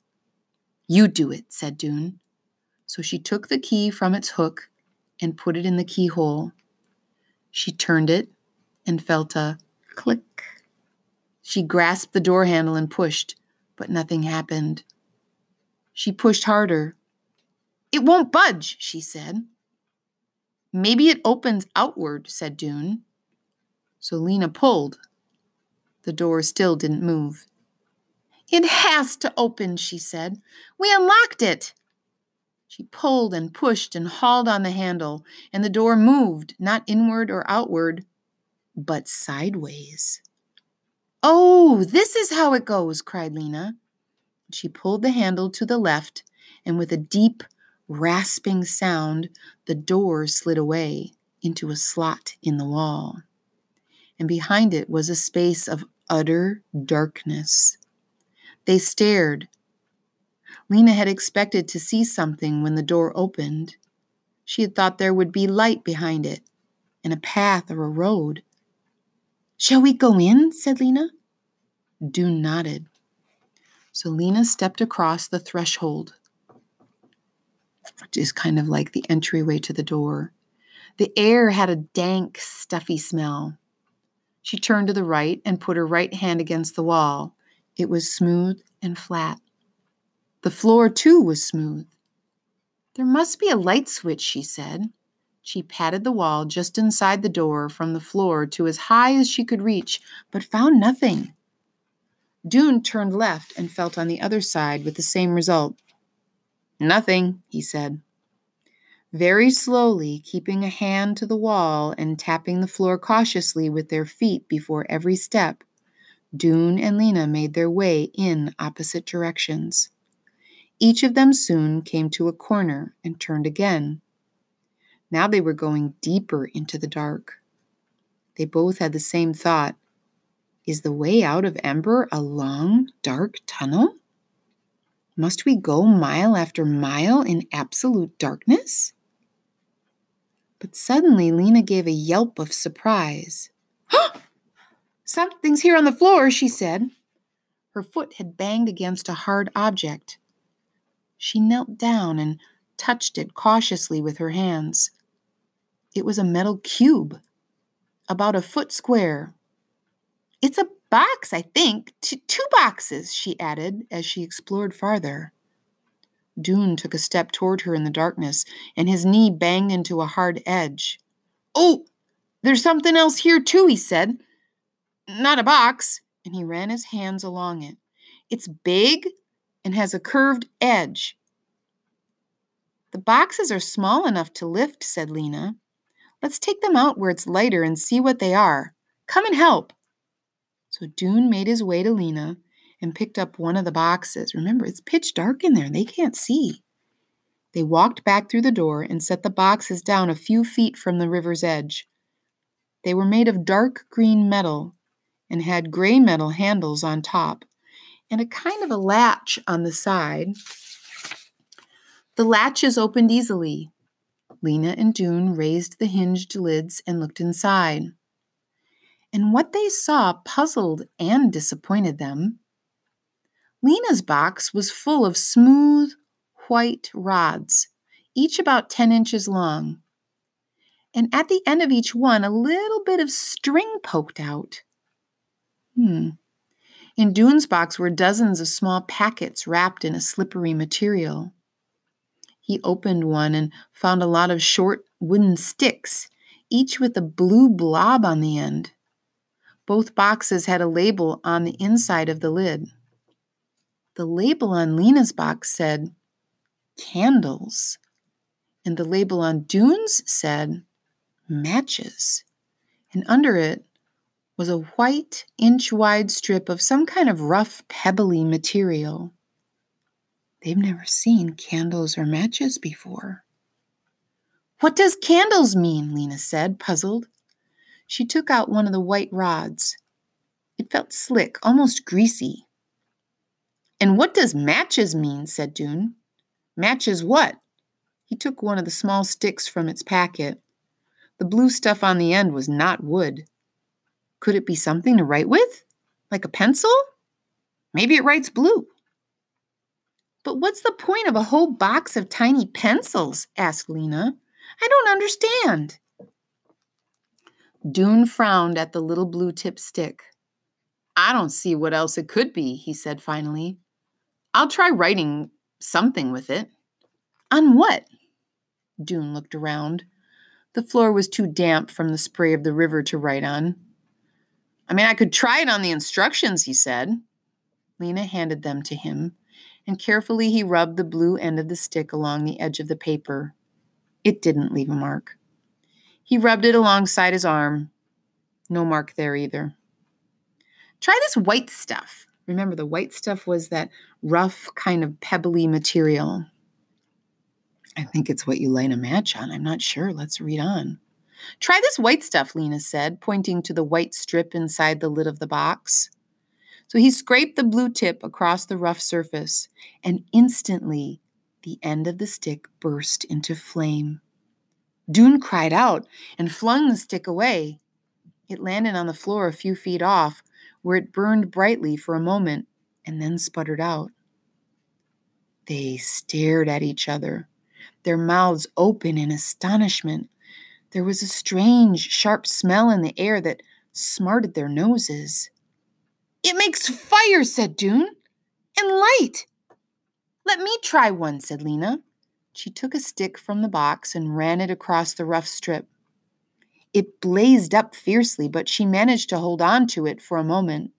You 0.89 1.09
do 1.09 1.31
it, 1.31 1.45
said 1.49 1.77
Doon. 1.77 2.19
So 2.87 3.03
she 3.03 3.19
took 3.19 3.49
the 3.49 3.59
key 3.59 3.91
from 3.91 4.15
its 4.15 4.31
hook 4.31 4.71
and 5.21 5.37
put 5.37 5.57
it 5.57 5.67
in 5.67 5.77
the 5.77 5.85
keyhole. 5.85 6.53
She 7.51 7.73
turned 7.73 8.09
it 8.09 8.31
and 8.87 9.05
felt 9.05 9.37
a 9.37 9.59
click. 9.97 10.45
She 11.43 11.63
grasped 11.63 12.13
the 12.13 12.21
door 12.21 12.45
handle 12.45 12.77
and 12.77 12.91
pushed, 12.91 13.37
but 13.75 13.91
nothing 13.91 14.23
happened. 14.23 14.85
She 15.93 16.13
pushed 16.13 16.45
harder. 16.45 16.97
It 17.91 18.05
won't 18.05 18.33
budge, 18.33 18.77
she 18.79 19.01
said. 19.01 19.45
Maybe 20.73 21.09
it 21.09 21.21
opens 21.25 21.67
outward, 21.75 22.29
said 22.29 22.57
Doon. 22.57 23.03
So 23.99 24.17
Lina 24.17 24.49
pulled. 24.49 24.99
The 26.03 26.13
door 26.13 26.43
still 26.43 26.77
didn't 26.77 27.03
move. 27.03 27.47
It 28.53 28.65
has 28.65 29.17
to 29.17 29.33
open, 29.37 29.77
she 29.77 29.99
said. 29.99 30.41
We 30.79 30.95
unlocked 30.95 31.43
it. 31.43 31.73
She 32.69 32.85
pulled 32.85 33.33
and 33.33 33.55
pushed 33.55 33.95
and 33.95 34.07
hauled 34.07 34.49
on 34.49 34.63
the 34.63 34.71
handle, 34.71 35.25
and 35.53 35.65
the 35.65 35.71
door 35.71 35.97
moved, 35.97 36.55
not 36.59 36.85
inward 36.87 37.31
or 37.31 37.45
outward, 37.49 38.05
but 38.77 39.09
sideways. 39.09 40.21
Oh, 41.23 41.85
this 41.85 42.15
is 42.15 42.33
how 42.33 42.53
it 42.53 42.65
goes, 42.65 43.03
cried 43.03 43.33
Lina. 43.33 43.77
She 44.53 44.69
pulled 44.69 45.03
the 45.03 45.11
handle 45.11 45.51
to 45.51 45.67
the 45.67 45.79
left, 45.79 46.23
and 46.65 46.79
with 46.79 46.93
a 46.93 46.97
deep, 46.97 47.43
rasping 47.89 48.65
sound, 48.65 49.31
the 49.67 49.75
door 49.75 50.27
slid 50.27 50.59
away 50.59 51.13
into 51.43 51.71
a 51.71 51.77
slot 51.77 52.35
in 52.43 52.59
the 52.59 52.65
wall. 52.65 53.23
And 54.19 54.29
behind 54.29 54.73
it 54.73 54.89
was 54.89 55.09
a 55.09 55.17
space 55.17 55.67
of 55.67 55.85
utter 56.09 56.63
darkness. 56.85 57.79
They 58.65 58.79
stared. 58.79 59.49
Lina 60.69 60.93
had 60.93 61.09
expected 61.09 61.69
to 61.69 61.81
see 61.81 62.05
something 62.05 62.63
when 62.63 62.75
the 62.75 62.83
door 62.83 63.13
opened. 63.17 63.77
She 64.45 64.63
had 64.63 64.75
thought 64.75 64.99
there 64.99 65.15
would 65.15 65.33
be 65.33 65.47
light 65.47 65.85
behind 65.85 66.27
it, 66.27 66.41
and 67.03 67.13
a 67.13 67.19
path 67.19 67.71
or 67.71 67.85
a 67.85 67.89
road. 67.89 68.43
Shall 69.57 69.81
we 69.81 69.93
go 69.95 70.19
in? 70.19 70.53
said 70.53 70.81
Lina. 70.81 71.11
Doon 72.07 72.43
nodded. 72.43 72.87
So 73.93 74.11
Lina 74.11 74.45
stepped 74.45 74.83
across 74.83 75.27
the 75.27 75.39
threshold, 75.39 76.15
which 78.03 78.17
is 78.17 78.33
kind 78.33 78.59
of 78.59 78.69
like 78.69 78.93
the 78.93 79.05
entryway 79.09 79.59
to 79.61 79.73
the 79.73 79.83
door. 79.83 80.33
The 80.99 81.11
air 81.17 81.51
had 81.51 81.71
a 81.71 81.77
dank, 81.77 82.39
stuffy 82.39 82.99
smell. 82.99 83.57
She 84.43 84.59
turned 84.59 84.89
to 84.89 84.93
the 84.93 85.05
right 85.05 85.41
and 85.45 85.61
put 85.61 85.77
her 85.77 85.87
right 85.87 86.13
hand 86.13 86.41
against 86.41 86.77
the 86.77 86.83
wall. 86.83 87.35
It 87.77 87.89
was 87.89 88.13
smooth 88.13 88.61
and 88.83 88.99
flat. 88.99 89.41
The 90.43 90.51
floor, 90.51 90.89
too, 90.89 91.21
was 91.21 91.43
smooth. 91.43 91.87
There 92.95 93.07
must 93.07 93.39
be 93.39 93.51
a 93.51 93.57
light 93.57 93.89
switch, 93.89 94.21
she 94.21 94.43
said. 94.43 94.91
She 95.47 95.63
patted 95.63 96.03
the 96.03 96.11
wall 96.11 96.45
just 96.45 96.77
inside 96.77 97.23
the 97.23 97.29
door 97.29 97.69
from 97.69 97.93
the 97.93 98.01
floor 98.01 98.47
to 98.47 98.67
as 98.67 98.89
high 98.91 99.15
as 99.15 99.31
she 99.31 99.45
could 99.45 99.63
reach, 99.63 100.01
but 100.33 100.43
found 100.43 100.81
nothing. 100.81 101.35
Doon 102.45 102.83
turned 102.83 103.15
left 103.15 103.53
and 103.57 103.71
felt 103.71 103.97
on 103.97 104.09
the 104.09 104.21
other 104.21 104.41
side 104.41 104.85
with 104.85 104.97
the 104.97 105.03
same 105.03 105.35
result. 105.35 105.77
Nothing, 106.81 107.45
he 107.49 107.63
said. 107.63 108.01
Very 109.13 109.53
slowly, 109.53 110.19
keeping 110.19 110.65
a 110.65 110.69
hand 110.69 111.17
to 111.19 111.27
the 111.27 111.37
wall 111.37 111.95
and 111.97 112.19
tapping 112.19 112.61
the 112.61 112.67
floor 112.67 112.99
cautiously 112.99 113.71
with 113.71 113.89
their 113.89 114.05
feet 114.05 114.49
before 114.49 114.85
every 114.89 115.15
step, 115.15 115.63
Doon 116.37 116.77
and 116.77 116.99
Lina 116.99 117.29
made 117.29 117.55
their 117.55 117.71
way 117.71 118.11
in 118.15 118.53
opposite 118.59 119.07
directions. 119.07 119.91
Each 120.81 121.05
of 121.05 121.15
them 121.15 121.33
soon 121.33 121.83
came 121.83 122.11
to 122.11 122.27
a 122.27 122.33
corner 122.33 122.97
and 123.05 123.21
turned 123.21 123.47
again. 123.47 124.01
Now 125.11 125.29
they 125.29 125.41
were 125.41 125.53
going 125.53 125.95
deeper 126.01 126.47
into 126.47 126.79
the 126.79 126.87
dark. 126.87 127.35
They 128.37 128.45
both 128.45 128.79
had 128.79 128.93
the 128.93 129.01
same 129.01 129.33
thought 129.33 129.77
Is 130.67 130.83
the 130.83 130.93
way 130.93 131.23
out 131.23 131.45
of 131.45 131.57
Ember 131.63 132.09
a 132.11 132.21
long, 132.21 132.89
dark 133.03 133.37
tunnel? 133.47 133.95
Must 135.17 135.45
we 135.45 135.57
go 135.57 135.85
mile 135.85 136.37
after 136.37 136.65
mile 136.65 137.23
in 137.23 137.47
absolute 137.53 138.19
darkness? 138.19 138.93
But 140.59 140.77
suddenly 140.77 141.33
Lina 141.33 141.63
gave 141.63 141.87
a 141.87 141.93
yelp 141.93 142.39
of 142.39 142.53
surprise. 142.53 143.51
Something's 145.05 145.63
here 145.63 145.77
on 145.77 145.85
the 145.85 145.93
floor, 145.93 146.31
she 146.31 146.49
said. 146.49 146.91
Her 147.71 147.83
foot 147.83 148.15
had 148.15 148.37
banged 148.37 148.69
against 148.69 149.09
a 149.09 149.15
hard 149.15 149.51
object. 149.55 150.19
She 151.17 151.41
knelt 151.41 151.79
down 151.79 152.19
and 152.19 152.41
touched 152.77 153.17
it 153.17 153.35
cautiously 153.35 154.01
with 154.01 154.19
her 154.19 154.31
hands. 154.31 154.91
It 155.97 156.05
was 156.05 156.19
a 156.19 156.25
metal 156.25 156.59
cube, 156.59 157.21
about 158.09 158.37
a 158.37 158.43
foot 158.43 158.71
square. 158.71 159.35
It's 160.43 160.59
a 160.59 160.69
box, 160.91 161.33
I 161.33 161.43
think. 161.43 161.95
T- 162.01 162.23
two 162.27 162.45
boxes, 162.51 163.15
she 163.15 163.39
added 163.41 163.87
as 163.91 164.05
she 164.05 164.23
explored 164.23 164.75
farther. 164.75 165.33
Doon 166.41 166.77
took 166.77 166.93
a 166.93 166.99
step 166.99 167.33
toward 167.33 167.63
her 167.63 167.75
in 167.75 167.85
the 167.85 167.91
darkness, 167.91 168.45
and 168.77 168.89
his 168.89 169.07
knee 169.07 169.31
banged 169.31 169.73
into 169.73 170.01
a 170.01 170.07
hard 170.07 170.43
edge. 170.45 171.01
Oh, 171.55 171.87
there's 172.43 172.63
something 172.63 172.95
else 172.95 173.19
here, 173.19 173.41
too, 173.41 173.67
he 173.67 173.77
said. 173.77 174.19
Not 175.09 175.39
a 175.39 175.45
box. 175.45 176.03
And 176.25 176.35
he 176.35 176.45
ran 176.45 176.71
his 176.71 176.87
hands 176.87 177.25
along 177.25 177.63
it. 177.63 177.77
It's 178.29 178.49
big 178.49 179.09
and 179.65 179.75
has 179.75 179.95
a 179.95 180.01
curved 180.01 180.47
edge. 180.61 181.17
The 182.91 182.99
boxes 182.99 183.51
are 183.51 183.61
small 183.61 184.07
enough 184.07 184.33
to 184.35 184.47
lift, 184.47 184.85
said 184.85 185.11
Lina. 185.11 185.55
Let's 186.23 186.39
take 186.39 186.61
them 186.61 186.77
out 186.77 186.99
where 186.99 187.11
it's 187.11 187.27
lighter 187.27 187.63
and 187.63 187.79
see 187.79 188.01
what 188.01 188.19
they 188.19 188.35
are. 188.35 188.73
Come 189.07 189.27
and 189.27 189.35
help. 189.35 189.73
So 190.71 190.87
Doon 190.87 191.31
made 191.31 191.47
his 191.47 191.63
way 191.63 191.83
to 191.83 191.93
Lina 191.93 192.37
and 192.83 192.95
picked 192.95 193.19
up 193.19 193.39
one 193.39 193.57
of 193.57 193.65
the 193.65 193.73
boxes. 193.73 194.35
Remember, 194.35 194.67
it's 194.67 194.81
pitch 194.81 195.15
dark 195.15 195.45
in 195.45 195.55
there, 195.55 195.71
they 195.71 195.85
can't 195.85 196.17
see. 196.17 196.63
They 197.55 197.63
walked 197.63 198.05
back 198.05 198.29
through 198.29 198.43
the 198.43 198.53
door 198.53 198.83
and 198.83 199.03
set 199.03 199.23
the 199.23 199.31
boxes 199.31 199.81
down 199.81 200.11
a 200.11 200.15
few 200.15 200.45
feet 200.45 200.77
from 200.77 200.99
the 200.99 201.09
river's 201.09 201.43
edge. 201.43 201.89
They 202.85 202.93
were 202.93 203.07
made 203.07 203.29
of 203.29 203.45
dark 203.45 203.87
green 203.91 204.29
metal 204.29 204.75
and 205.31 205.43
had 205.43 205.71
gray 205.71 205.99
metal 205.99 206.31
handles 206.31 206.85
on 206.85 207.03
top 207.03 207.45
and 208.11 208.21
a 208.21 208.27
kind 208.27 208.63
of 208.63 208.71
a 208.71 208.77
latch 208.77 209.39
on 209.47 209.63
the 209.63 209.73
side. 209.73 210.29
The 212.17 212.25
latches 212.25 212.79
opened 212.79 213.11
easily, 213.11 213.71
Lina 214.47 214.77
and 214.79 214.95
Doon 214.95 215.35
raised 215.35 215.81
the 215.81 215.87
hinged 215.87 216.37
lids 216.37 216.81
and 216.87 217.01
looked 217.01 217.19
inside. 217.19 217.87
And 219.13 219.33
what 219.33 219.51
they 219.53 219.69
saw 219.69 220.13
puzzled 220.25 220.83
and 221.01 221.33
disappointed 221.33 221.99
them. 221.99 222.39
Lina's 223.61 224.03
box 224.03 224.55
was 224.55 224.71
full 224.71 225.05
of 225.05 225.17
smooth, 225.17 225.91
white 226.47 226.93
rods, 226.95 227.67
each 228.15 228.39
about 228.39 228.71
10 228.71 228.93
inches 228.93 229.27
long. 229.27 229.81
And 230.95 231.09
at 231.13 231.27
the 231.29 231.43
end 231.45 231.61
of 231.61 231.73
each 231.73 231.93
one, 231.93 232.23
a 232.23 232.31
little 232.31 232.85
bit 232.85 233.01
of 233.01 233.11
string 233.11 233.79
poked 233.83 234.21
out. 234.21 234.63
Hmm. 235.75 236.11
In 236.97 237.13
Doon's 237.13 237.49
box 237.49 237.81
were 237.81 237.91
dozens 237.91 238.41
of 238.41 238.47
small 238.47 238.83
packets 238.83 239.49
wrapped 239.49 239.85
in 239.85 239.97
a 239.97 240.01
slippery 240.01 240.55
material. 240.55 241.33
He 242.47 242.61
opened 242.63 243.03
one 243.03 243.35
and 243.35 243.53
found 243.73 244.05
a 244.05 244.07
lot 244.07 244.31
of 244.31 244.41
short 244.41 244.85
wooden 245.01 245.37
sticks, 245.37 246.09
each 246.49 246.79
with 246.79 246.97
a 246.97 247.03
blue 247.03 247.49
blob 247.49 248.05
on 248.05 248.21
the 248.21 248.39
end. 248.39 248.71
Both 249.67 249.97
boxes 249.97 250.47
had 250.47 250.61
a 250.61 250.69
label 250.69 251.21
on 251.25 251.43
the 251.43 251.61
inside 251.61 252.09
of 252.09 252.21
the 252.21 252.31
lid. 252.31 252.69
The 253.97 254.05
label 254.05 254.53
on 254.53 254.77
Lina's 254.77 255.11
box 255.11 255.51
said 255.51 255.93
candles, 256.79 257.79
and 258.65 258.77
the 258.77 258.85
label 258.85 259.21
on 259.21 259.41
Doon's 259.41 260.09
said 260.09 260.63
matches. 261.29 262.23
And 262.93 263.05
under 263.09 263.37
it 263.37 263.65
was 264.37 264.49
a 264.49 264.59
white, 264.59 265.25
inch 265.37 265.73
wide 265.73 266.13
strip 266.13 266.49
of 266.49 266.63
some 266.63 266.87
kind 266.87 267.09
of 267.09 267.23
rough, 267.23 267.67
pebbly 267.67 268.23
material. 268.23 269.13
They've 270.47 270.57
never 270.57 270.85
seen 270.85 271.31
candles 271.31 271.99
or 271.99 272.07
matches 272.07 272.57
before. 272.57 273.25
What 274.61 274.77
does 274.77 274.95
candles 274.95 275.57
mean? 275.57 275.93
Lina 275.93 276.19
said, 276.19 276.61
puzzled. 276.61 277.09
She 277.89 278.07
took 278.07 278.31
out 278.31 278.49
one 278.49 278.65
of 278.65 278.73
the 278.73 278.79
white 278.79 279.09
rods. 279.11 279.77
It 280.57 280.71
felt 280.71 280.93
slick, 280.93 281.37
almost 281.43 281.85
greasy. 281.85 282.47
And 283.81 283.99
what 283.99 284.15
does 284.15 284.37
matches 284.37 284.95
mean? 284.95 285.27
said 285.27 285.53
Doon. 285.53 285.97
Matches 286.57 287.03
what? 287.03 287.39
He 288.05 288.15
took 288.15 288.41
one 288.41 288.57
of 288.57 288.65
the 288.65 288.71
small 288.71 289.03
sticks 289.03 289.49
from 289.49 289.69
its 289.69 289.83
packet. 289.83 290.41
The 291.19 291.25
blue 291.25 291.51
stuff 291.51 291.83
on 291.83 291.99
the 291.99 292.15
end 292.15 292.33
was 292.33 292.49
not 292.49 292.85
wood. 292.85 293.25
Could 294.21 294.37
it 294.37 294.47
be 294.47 294.55
something 294.55 294.97
to 294.97 295.05
write 295.05 295.29
with? 295.29 295.65
Like 296.13 296.25
a 296.25 296.29
pencil? 296.29 296.71
Maybe 297.75 297.97
it 297.97 298.05
writes 298.05 298.31
blue. 298.31 298.69
But 300.27 300.41
what's 300.41 300.63
the 300.63 300.73
point 300.73 301.07
of 301.07 301.15
a 301.15 301.23
whole 301.23 301.53
box 301.53 301.97
of 301.97 302.09
tiny 302.09 302.47
pencils? 302.47 303.29
asked 303.37 303.71
Lina. 303.71 304.17
I 304.61 304.69
don't 304.69 304.89
understand. 304.89 305.79
Doon 307.71 308.07
frowned 308.07 308.59
at 308.59 308.73
the 308.73 308.81
little 308.81 309.07
blue 309.07 309.31
tip 309.31 309.57
stick. 309.57 310.03
I 310.97 311.13
don't 311.13 311.31
see 311.31 311.55
what 311.55 311.73
else 311.73 311.97
it 311.97 312.09
could 312.09 312.33
be, 312.33 312.57
he 312.57 312.75
said 312.75 313.01
finally. 313.01 313.59
I'll 314.35 314.49
try 314.49 314.69
writing 314.69 315.31
something 315.61 316.11
with 316.11 316.29
it. 316.29 316.51
On 317.31 317.57
what? 317.57 317.87
Doon 318.83 319.15
looked 319.15 319.37
around. 319.37 319.85
The 320.55 320.65
floor 320.65 320.91
was 320.91 321.07
too 321.07 321.29
damp 321.29 321.71
from 321.71 321.91
the 321.91 321.99
spray 321.99 322.33
of 322.33 322.43
the 322.43 322.53
river 322.53 322.83
to 322.83 322.99
write 322.99 323.23
on. 323.23 323.55
I 324.69 324.75
mean, 324.75 324.87
I 324.87 324.95
could 324.95 325.13
try 325.13 325.43
it 325.43 325.49
on 325.49 325.63
the 325.63 325.71
instructions, 325.71 326.43
he 326.43 326.53
said. 326.53 327.01
Lina 327.79 328.03
handed 328.03 328.43
them 328.43 328.65
to 328.65 328.75
him 328.75 329.15
and 329.67 329.79
carefully 329.79 330.31
he 330.31 330.43
rubbed 330.43 330.77
the 330.77 330.85
blue 330.85 331.17
end 331.17 331.39
of 331.39 331.49
the 331.49 331.57
stick 331.57 331.93
along 331.93 332.25
the 332.25 332.39
edge 332.41 332.61
of 332.61 332.69
the 332.69 332.77
paper. 332.77 333.35
It 334.05 334.23
didn't 334.23 334.53
leave 334.53 334.71
a 334.71 334.75
mark. 334.75 335.19
He 336.03 336.19
rubbed 336.19 336.45
it 336.45 336.55
alongside 336.55 337.13
his 337.13 337.25
arm. 337.25 337.71
No 338.49 338.65
mark 338.65 338.95
there 338.95 339.17
either. 339.17 339.55
Try 340.81 340.97
this 341.03 341.17
white 341.17 341.51
stuff. 341.51 342.07
Remember, 342.27 342.55
the 342.55 342.67
white 342.67 342.93
stuff 342.93 343.27
was 343.27 343.49
that 343.49 343.71
rough, 344.03 344.49
kind 344.55 344.85
of 344.85 345.01
pebbly 345.01 345.47
material. 345.47 346.27
I 347.77 347.85
think 347.85 348.09
it's 348.09 348.27
what 348.27 348.39
you 348.39 348.51
light 348.51 348.73
a 348.73 348.77
match 348.77 349.17
on. 349.17 349.31
I'm 349.31 349.43
not 349.43 349.63
sure. 349.63 349.93
Let's 349.93 350.21
read 350.21 350.41
on. 350.41 350.79
Try 351.41 351.61
this 351.61 351.79
white 351.79 352.03
stuff, 352.03 352.35
Lina 352.35 352.61
said, 352.61 353.01
pointing 353.01 353.43
to 353.43 353.53
the 353.53 353.65
white 353.65 353.95
strip 353.95 354.35
inside 354.35 354.81
the 354.81 354.89
lid 354.89 355.07
of 355.07 355.19
the 355.19 355.27
box. 355.27 355.91
So 356.69 356.79
he 356.79 356.91
scraped 356.91 357.37
the 357.37 357.45
blue 357.45 357.69
tip 357.69 358.03
across 358.03 358.45
the 358.45 358.57
rough 358.57 358.81
surface, 358.81 359.49
and 359.85 360.05
instantly 360.13 361.01
the 361.43 361.59
end 361.63 361.87
of 361.87 361.99
the 361.99 362.07
stick 362.07 362.47
burst 362.61 363.05
into 363.05 363.37
flame. 363.37 364.01
Doon 364.91 365.21
cried 365.21 365.53
out 365.53 365.87
and 366.19 366.33
flung 366.33 366.69
the 366.69 366.77
stick 366.77 367.07
away. 367.07 367.61
It 368.29 368.41
landed 368.41 368.75
on 368.75 368.87
the 368.87 368.95
floor 368.95 369.29
a 369.29 369.33
few 369.33 369.55
feet 369.55 369.83
off, 369.83 370.23
where 370.63 370.77
it 370.77 370.93
burned 370.93 371.31
brightly 371.31 371.77
for 371.77 371.95
a 371.95 372.01
moment 372.01 372.49
and 372.85 373.01
then 373.01 373.19
sputtered 373.19 373.61
out. 373.61 373.91
They 375.47 375.77
stared 375.77 376.49
at 376.49 376.63
each 376.63 376.89
other, 376.89 377.29
their 377.85 377.97
mouths 377.97 378.49
open 378.57 378.99
in 378.99 379.13
astonishment. 379.13 380.09
There 380.73 380.83
was 380.83 381.03
a 381.03 381.07
strange, 381.07 381.89
sharp 381.89 382.27
smell 382.27 382.71
in 382.71 382.83
the 382.83 382.99
air 382.99 383.21
that 383.21 383.43
smarted 383.73 384.35
their 384.35 384.49
noses. 384.49 385.31
It 386.29 386.37
makes 386.37 386.69
fire, 386.69 387.23
said 387.23 387.55
Doon, 387.55 387.89
and 388.59 388.69
light. 388.69 389.27
Let 390.25 390.41
me 390.41 390.59
try 390.61 390.91
one, 390.91 391.21
said 391.21 391.41
Lina. 391.41 391.83
She 392.33 392.51
took 392.51 392.75
a 392.75 392.81
stick 392.81 393.17
from 393.17 393.43
the 393.43 393.49
box 393.49 393.95
and 393.95 394.17
ran 394.17 394.41
it 394.41 394.51
across 394.51 394.93
the 394.93 395.05
rough 395.05 395.29
strip. 395.29 395.69
It 396.75 397.01
blazed 397.01 397.55
up 397.55 397.77
fiercely, 397.77 398.29
but 398.29 398.49
she 398.49 398.67
managed 398.67 399.09
to 399.11 399.19
hold 399.19 399.41
on 399.41 399.69
to 399.69 399.87
it 399.87 400.03
for 400.03 400.19
a 400.19 400.25
moment. 400.25 400.73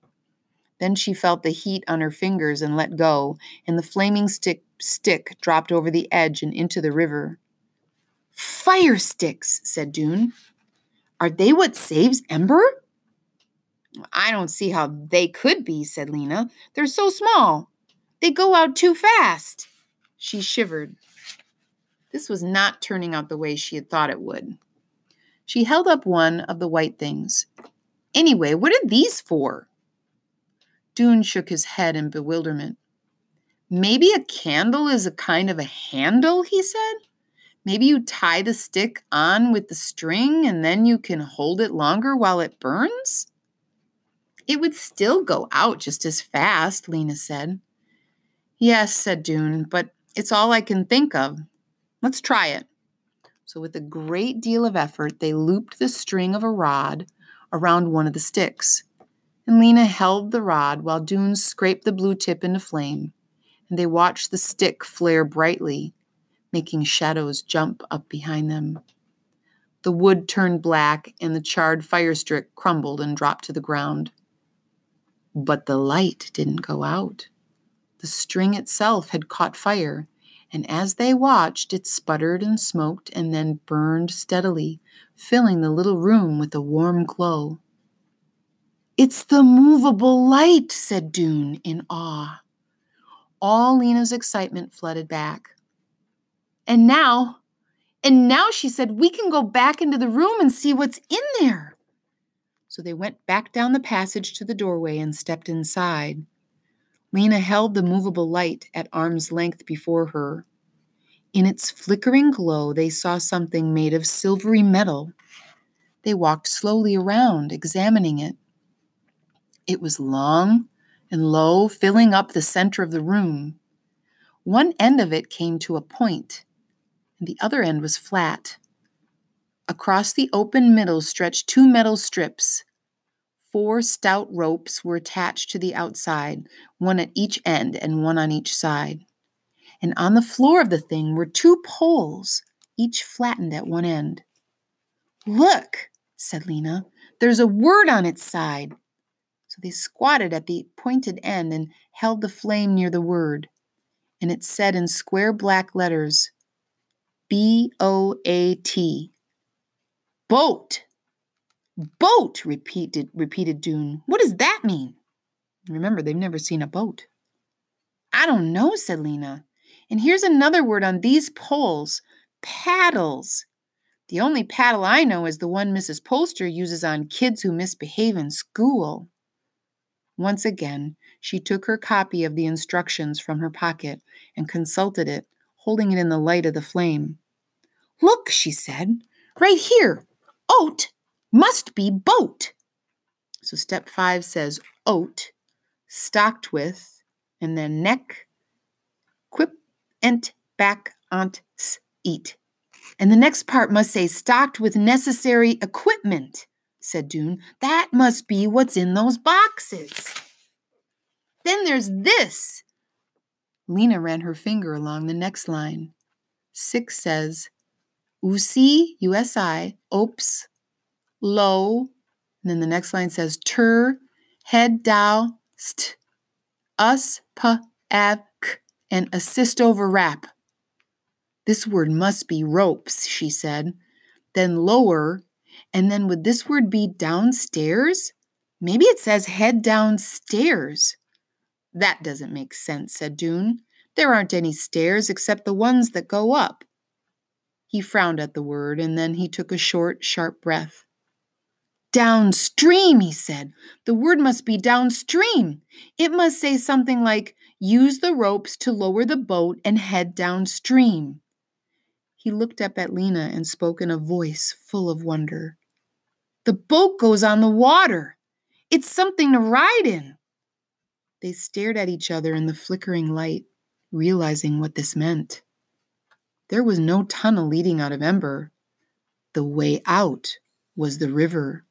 Then 0.82 0.96
she 0.96 1.14
felt 1.14 1.44
the 1.44 1.52
heat 1.52 1.86
on 1.88 2.02
her 2.02 2.12
fingers 2.12 2.62
and 2.62 2.76
let 2.76 2.98
go, 2.98 3.38
and 3.66 3.80
the 3.80 3.84
flaming 3.84 4.28
stick, 4.28 4.66
stick 4.82 5.38
dropped 5.40 5.72
over 5.72 5.90
the 5.90 6.12
edge 6.12 6.44
and 6.44 6.54
into 6.54 6.82
the 6.82 6.92
river. 6.92 7.40
Fire 8.34 8.98
sticks, 8.98 9.62
said 9.64 9.94
Doon. 9.94 10.34
Are 11.22 11.30
they 11.30 11.54
what 11.54 11.78
saves 11.78 12.22
Ember? 12.30 12.84
I 14.14 14.32
don't 14.32 14.50
see 14.50 14.70
how 14.70 14.88
they 14.88 15.28
could 15.28 15.64
be, 15.64 15.84
said 15.84 16.10
Lina. 16.10 16.50
They're 16.74 16.88
so 16.88 17.10
small. 17.10 17.72
They 18.22 18.32
go 18.32 18.56
out 18.56 18.76
too 18.76 18.96
fast. 18.96 19.68
She 20.18 20.42
shivered. 20.42 20.96
This 22.12 22.30
was 22.30 22.44
not 22.44 22.82
turning 22.82 23.14
out 23.14 23.30
the 23.30 23.38
way 23.38 23.56
she 23.56 23.76
had 23.76 23.90
thought 23.90 24.10
it 24.10 24.22
would. 24.22 24.58
She 25.46 25.64
held 25.64 25.88
up 25.88 26.06
one 26.06 26.42
of 26.42 26.60
the 26.60 26.68
white 26.68 26.98
things. 26.98 27.48
Anyway, 28.14 28.54
what 28.54 28.74
are 28.74 28.88
these 28.88 29.22
for? 29.22 29.68
Doon 30.96 31.22
shook 31.22 31.50
his 31.50 31.66
head 31.66 31.96
in 31.96 32.10
bewilderment. 32.10 32.78
Maybe 33.70 34.12
a 34.12 34.24
candle 34.24 34.88
is 34.88 35.06
a 35.06 35.12
kind 35.12 35.50
of 35.50 35.60
a 35.60 35.64
handle, 35.64 36.44
he 36.44 36.64
said. 36.64 36.94
Maybe 37.64 37.86
you 37.86 38.04
tie 38.04 38.42
the 38.42 38.54
stick 38.54 39.04
on 39.12 39.52
with 39.52 39.68
the 39.68 39.76
string 39.76 40.48
and 40.48 40.64
then 40.64 40.86
you 40.86 40.98
can 40.98 41.20
hold 41.20 41.60
it 41.60 41.72
longer 41.72 42.16
while 42.16 42.40
it 42.40 42.60
burns? 42.60 43.28
It 44.48 44.60
would 44.62 44.76
still 44.76 45.24
go 45.24 45.48
out 45.52 45.80
just 45.80 46.06
as 46.06 46.22
fast, 46.22 46.88
Lina 46.88 47.16
said. 47.16 47.60
Yes, 48.58 48.96
said 48.96 49.24
Doon, 49.24 49.64
but 49.64 49.90
it's 50.16 50.32
all 50.32 50.52
I 50.52 50.62
can 50.62 50.86
think 50.86 51.14
of. 51.14 51.40
Let's 52.02 52.22
try 52.22 52.48
it. 52.48 52.66
So, 53.46 53.62
with 53.62 53.76
a 53.76 53.82
great 53.82 54.42
deal 54.42 54.66
of 54.66 54.76
effort, 54.76 55.20
they 55.20 55.34
looped 55.34 55.80
the 55.80 55.90
string 55.90 56.34
of 56.34 56.44
a 56.44 56.50
rod 56.50 57.06
around 57.52 57.92
one 57.92 58.08
of 58.08 58.14
the 58.14 58.20
sticks 58.20 58.84
and 59.48 59.60
Lina 59.60 59.86
held 59.86 60.32
the 60.32 60.42
rod 60.42 60.82
while 60.82 61.00
Doon 61.00 61.36
scraped 61.36 61.86
the 61.86 61.94
blue 61.94 62.14
tip 62.14 62.44
into 62.44 62.60
flame, 62.60 63.14
and 63.70 63.80
they 63.80 63.86
watched 63.86 64.30
the 64.30 64.38
stick 64.38 64.84
flare 64.84 65.24
brightly, 65.24 65.94
making 66.52 66.84
shadows 66.84 67.42
jump 67.42 67.82
up 67.90 68.10
behind 68.10 68.52
them. 68.52 68.80
The 69.84 69.92
wood 69.94 70.28
turned 70.28 70.62
black, 70.62 71.14
and 71.22 71.34
the 71.34 71.42
charred 71.42 71.86
fire 71.86 72.14
stick 72.14 72.54
crumbled 72.56 73.00
and 73.00 73.16
dropped 73.16 73.46
to 73.46 73.54
the 73.54 73.62
ground. 73.62 74.12
But 75.40 75.68
the 75.68 75.78
light 75.78 76.32
didn't 76.34 76.64
go 76.64 76.84
out. 76.84 77.28
The 78.00 78.08
string 78.08 78.56
itself 78.56 79.10
had 79.10 79.30
caught 79.30 79.56
fire, 79.56 80.08
and 80.52 80.68
as 80.68 80.96
they 80.96 81.14
watched, 81.14 81.74
it 81.74 81.86
sputtered 81.86 82.42
and 82.42 82.60
smoked 82.60 83.12
and 83.14 83.32
then 83.32 83.60
burned 83.68 84.10
steadily, 84.10 84.80
filling 85.16 85.62
the 85.62 85.70
little 85.70 86.00
room 86.00 86.40
with 86.40 86.56
a 86.56 86.62
warm 86.62 87.04
glow. 87.04 87.60
It's 88.98 89.24
the 89.24 89.44
movable 89.44 90.28
light, 90.28 90.72
said 90.72 91.12
Doon 91.12 91.62
in 91.64 91.86
awe. 91.88 92.42
All 93.40 93.78
Lina's 93.78 94.12
excitement 94.12 94.74
flooded 94.74 95.08
back. 95.08 95.50
And 96.66 96.88
now, 96.88 97.42
and 98.04 98.28
now 98.28 98.50
she 98.50 98.70
said, 98.70 98.94
we 98.94 99.12
can 99.12 99.30
go 99.30 99.44
back 99.44 99.84
into 99.84 100.00
the 100.00 100.10
room 100.10 100.40
and 100.40 100.52
see 100.52 100.74
what's 100.74 101.00
in 101.12 101.20
there. 101.40 101.77
So 102.78 102.84
they 102.84 102.94
went 102.94 103.26
back 103.26 103.52
down 103.52 103.74
the 103.74 103.80
passage 103.80 104.34
to 104.34 104.46
the 104.46 104.54
doorway 104.54 105.00
and 105.00 105.16
stepped 105.16 105.50
inside. 105.50 106.24
Lina 107.12 107.40
held 107.40 107.74
the 107.74 107.82
movable 107.82 108.30
light 108.30 108.70
at 108.72 108.88
arm's 108.94 109.32
length 109.32 109.66
before 109.66 110.06
her. 110.06 110.46
In 111.34 111.48
its 111.48 111.72
flickering 111.72 112.30
glow, 112.30 112.74
they 112.74 112.90
saw 112.92 113.18
something 113.18 113.74
made 113.74 113.96
of 113.96 114.06
silvery 114.06 114.62
metal. 114.62 115.12
They 116.04 116.14
walked 116.14 116.50
slowly 116.50 116.96
around, 116.96 117.52
examining 117.52 118.20
it. 118.20 118.36
It 119.66 119.82
was 119.82 120.00
long 120.00 120.70
and 121.10 121.32
low, 121.32 121.68
filling 121.68 122.14
up 122.14 122.34
the 122.34 122.44
center 122.44 122.84
of 122.84 122.92
the 122.92 123.02
room. 123.02 123.60
One 124.44 124.74
end 124.80 125.02
of 125.02 125.12
it 125.12 125.32
came 125.32 125.58
to 125.60 125.78
a 125.78 125.82
point, 125.82 126.46
and 127.18 127.28
the 127.28 127.40
other 127.42 127.64
end 127.64 127.82
was 127.82 127.98
flat. 127.98 128.60
Across 129.68 130.14
the 130.14 130.30
open 130.32 130.76
middle 130.76 131.02
stretched 131.02 131.50
two 131.50 131.68
metal 131.68 131.98
strips. 131.98 132.64
Four 133.58 133.82
stout 133.82 134.28
ropes 134.32 134.86
were 134.86 134.98
attached 134.98 135.50
to 135.50 135.58
the 135.58 135.74
outside, 135.74 136.46
one 136.78 137.00
at 137.00 137.10
each 137.16 137.42
end 137.44 137.76
and 137.76 138.04
one 138.04 138.20
on 138.20 138.32
each 138.32 138.56
side. 138.56 139.00
And 139.82 139.96
on 139.98 140.14
the 140.14 140.22
floor 140.22 140.62
of 140.62 140.70
the 140.70 140.80
thing 140.80 141.16
were 141.16 141.26
two 141.26 141.60
poles, 141.66 142.44
each 142.78 143.02
flattened 143.02 143.56
at 143.56 143.66
one 143.66 143.84
end. 143.84 144.22
Look, 145.26 145.90
said 146.18 146.46
Lina, 146.46 146.86
there's 147.20 147.40
a 147.40 147.48
word 147.48 147.90
on 147.90 148.06
its 148.06 148.24
side. 148.24 148.76
So 149.48 149.60
they 149.64 149.72
squatted 149.72 150.34
at 150.34 150.46
the 150.46 150.68
pointed 150.78 151.20
end 151.24 151.52
and 151.52 151.70
held 151.94 152.22
the 152.22 152.30
flame 152.30 152.76
near 152.76 152.92
the 152.92 153.02
word. 153.02 153.50
And 154.22 154.32
it 154.32 154.44
said 154.44 154.76
in 154.76 154.88
square 154.88 155.34
black 155.34 155.74
letters 155.74 156.30
B 157.28 157.72
O 157.80 158.18
A 158.24 158.54
T. 158.54 159.14
Boat. 160.30 160.84
Boat, 161.78 162.44
repeated, 162.44 163.10
repeated 163.14 163.62
Doon. 163.62 164.02
What 164.08 164.20
does 164.20 164.36
that 164.36 164.62
mean? 164.64 164.96
Remember, 165.70 166.02
they've 166.02 166.16
never 166.16 166.40
seen 166.40 166.64
a 166.64 166.68
boat. 166.68 167.06
I 168.12 168.26
don't 168.26 168.52
know, 168.52 168.74
said 168.76 169.00
Lina. 169.00 169.46
And 169.90 170.02
here's 170.02 170.24
another 170.24 170.64
word 170.64 170.84
on 170.84 171.02
these 171.02 171.30
poles 171.30 172.02
paddles. 172.42 173.46
The 174.10 174.20
only 174.20 174.44
paddle 174.44 174.86
I 174.86 175.04
know 175.04 175.26
is 175.26 175.38
the 175.38 175.48
one 175.48 175.74
Mrs. 175.74 176.02
Polster 176.02 176.52
uses 176.52 176.84
on 176.84 177.08
kids 177.08 177.42
who 177.42 177.52
misbehave 177.52 178.16
in 178.16 178.32
school. 178.32 179.10
Once 180.18 180.46
again, 180.46 180.96
she 181.20 181.40
took 181.40 181.66
her 181.66 181.78
copy 181.78 182.24
of 182.24 182.36
the 182.36 182.46
instructions 182.46 183.20
from 183.20 183.40
her 183.40 183.50
pocket 183.50 184.02
and 184.36 184.50
consulted 184.50 185.08
it, 185.08 185.28
holding 185.58 185.92
it 185.92 186.00
in 186.00 186.10
the 186.10 186.18
light 186.18 186.46
of 186.46 186.54
the 186.54 186.62
flame. 186.62 187.20
Look, 188.02 188.30
she 188.30 188.52
said, 188.52 188.98
right 189.40 189.60
here. 189.60 190.06
Oat 190.50 190.90
must 191.32 191.76
be 191.76 191.92
boat. 191.92 192.54
So 193.44 193.56
step 193.58 193.90
five 193.90 194.26
says 194.26 194.60
oat, 194.86 195.32
stocked 195.88 196.52
with, 196.52 197.02
and 197.40 197.58
then 197.58 197.82
neck, 197.82 198.28
quip, 199.30 199.52
ent, 200.02 200.34
back, 200.58 200.96
ont, 201.12 201.42
s, 201.60 201.80
eat. 202.04 202.38
And 203.00 203.12
the 203.12 203.16
next 203.16 203.44
part 203.44 203.72
must 203.72 203.92
say 203.92 204.08
stocked 204.08 204.60
with 204.60 204.76
necessary 204.76 205.52
equipment 205.62 206.48
said 206.88 207.10
Doon. 207.10 207.40
That 207.62 207.90
must 207.92 208.28
be 208.28 208.48
what's 208.48 208.78
in 208.78 208.94
those 208.94 209.18
boxes. 209.18 210.14
Then 211.44 211.64
there's 211.64 211.90
this. 211.90 212.64
Lina 213.68 214.00
ran 214.00 214.22
her 214.22 214.34
finger 214.34 214.74
along 214.74 215.08
the 215.08 215.14
next 215.14 215.48
line. 215.48 215.94
Six 216.54 216.98
says, 216.98 217.50
Usi, 218.24 218.96
USI, 219.00 219.78
Ops, 219.92 220.48
Low. 221.22 221.88
And 222.44 222.52
then 222.52 222.60
the 222.60 222.68
next 222.68 222.94
line 222.94 223.10
says, 223.10 223.38
Tur, 223.38 224.00
Head, 224.46 224.84
Dow, 224.84 225.34
St, 225.58 225.98
Us, 226.78 227.22
P, 227.40 227.56
Ab, 227.92 228.20
K, 228.42 228.50
and 228.90 229.10
assist 229.12 229.60
over 229.60 229.90
wrap. 229.90 230.28
This 231.46 231.68
word 231.68 231.92
must 231.92 232.28
be 232.28 232.44
ropes, 232.44 233.08
she 233.08 233.30
said. 233.30 233.74
Then 234.34 234.58
lower 234.58 235.24
and 235.74 235.92
then 235.92 236.08
would 236.08 236.24
this 236.24 236.48
word 236.48 236.70
be 236.70 236.88
downstairs? 236.88 238.14
Maybe 238.60 238.86
it 238.86 239.00
says 239.00 239.28
head 239.28 239.62
downstairs. 239.62 240.96
That 241.74 242.04
doesn't 242.04 242.34
make 242.34 242.54
sense, 242.54 242.94
said 242.94 243.18
Doon. 243.18 243.60
There 243.96 244.14
aren't 244.14 244.34
any 244.34 244.54
stairs 244.54 245.10
except 245.10 245.46
the 245.46 245.54
ones 245.54 245.92
that 245.92 246.08
go 246.08 246.34
up. 246.34 246.64
He 247.68 247.82
frowned 247.82 248.20
at 248.20 248.34
the 248.34 248.44
word, 248.44 248.80
and 248.80 248.98
then 248.98 249.16
he 249.16 249.28
took 249.28 249.52
a 249.52 249.58
short, 249.58 250.04
sharp 250.04 250.42
breath. 250.42 250.86
Downstream, 251.98 253.00
he 253.00 253.12
said. 253.12 253.54
The 253.86 253.96
word 253.96 254.20
must 254.20 254.46
be 254.46 254.56
downstream. 254.56 255.64
It 255.98 256.12
must 256.12 256.40
say 256.40 256.58
something 256.58 257.04
like, 257.04 257.36
use 257.60 258.02
the 258.02 258.14
ropes 258.14 258.56
to 258.58 258.72
lower 258.72 259.04
the 259.04 259.18
boat 259.18 259.60
and 259.66 259.80
head 259.80 260.14
downstream. 260.14 261.22
He 262.16 262.30
looked 262.30 262.62
up 262.62 262.78
at 262.78 262.94
Lina 262.94 263.32
and 263.34 263.48
spoke 263.48 263.82
in 263.82 263.90
a 263.90 263.98
voice 263.98 264.56
full 264.68 264.92
of 264.92 265.04
wonder. 265.04 265.58
The 266.46 266.54
boat 266.54 267.00
goes 267.00 267.24
on 267.24 267.42
the 267.42 267.50
water. 267.50 268.18
It's 268.70 268.92
something 268.92 269.34
to 269.34 269.40
ride 269.40 269.86
in. 269.86 270.18
They 271.24 271.32
stared 271.32 271.78
at 271.78 271.90
each 271.90 272.12
other 272.12 272.36
in 272.36 272.46
the 272.46 272.54
flickering 272.54 273.08
light, 273.08 273.46
realizing 273.92 274.60
what 274.60 274.76
this 274.76 274.96
meant. 274.96 275.42
There 276.50 276.64
was 276.64 276.78
no 276.78 277.06
tunnel 277.06 277.48
leading 277.48 277.82
out 277.82 277.92
of 277.92 278.04
Ember. 278.04 278.52
The 279.34 279.44
way 279.44 279.82
out 279.88 280.38
was 280.76 281.00
the 281.00 281.12
river. 281.12 281.64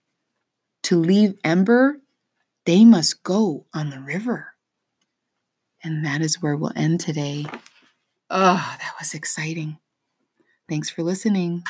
To 0.87 0.97
leave 0.97 1.35
Ember, 1.43 1.97
they 2.65 2.85
must 2.85 3.25
go 3.25 3.67
on 3.75 3.91
the 3.91 3.99
river. 3.99 4.55
And 5.83 6.07
that 6.07 6.21
is 6.21 6.41
where 6.41 6.57
we'll 6.57 6.71
end 6.77 7.01
today. 7.01 7.45
Oh, 8.31 8.77
that 8.79 8.95
was 9.01 9.13
exciting. 9.13 9.79
Thanks 10.69 10.89
for 10.89 11.03
listening. 11.03 11.65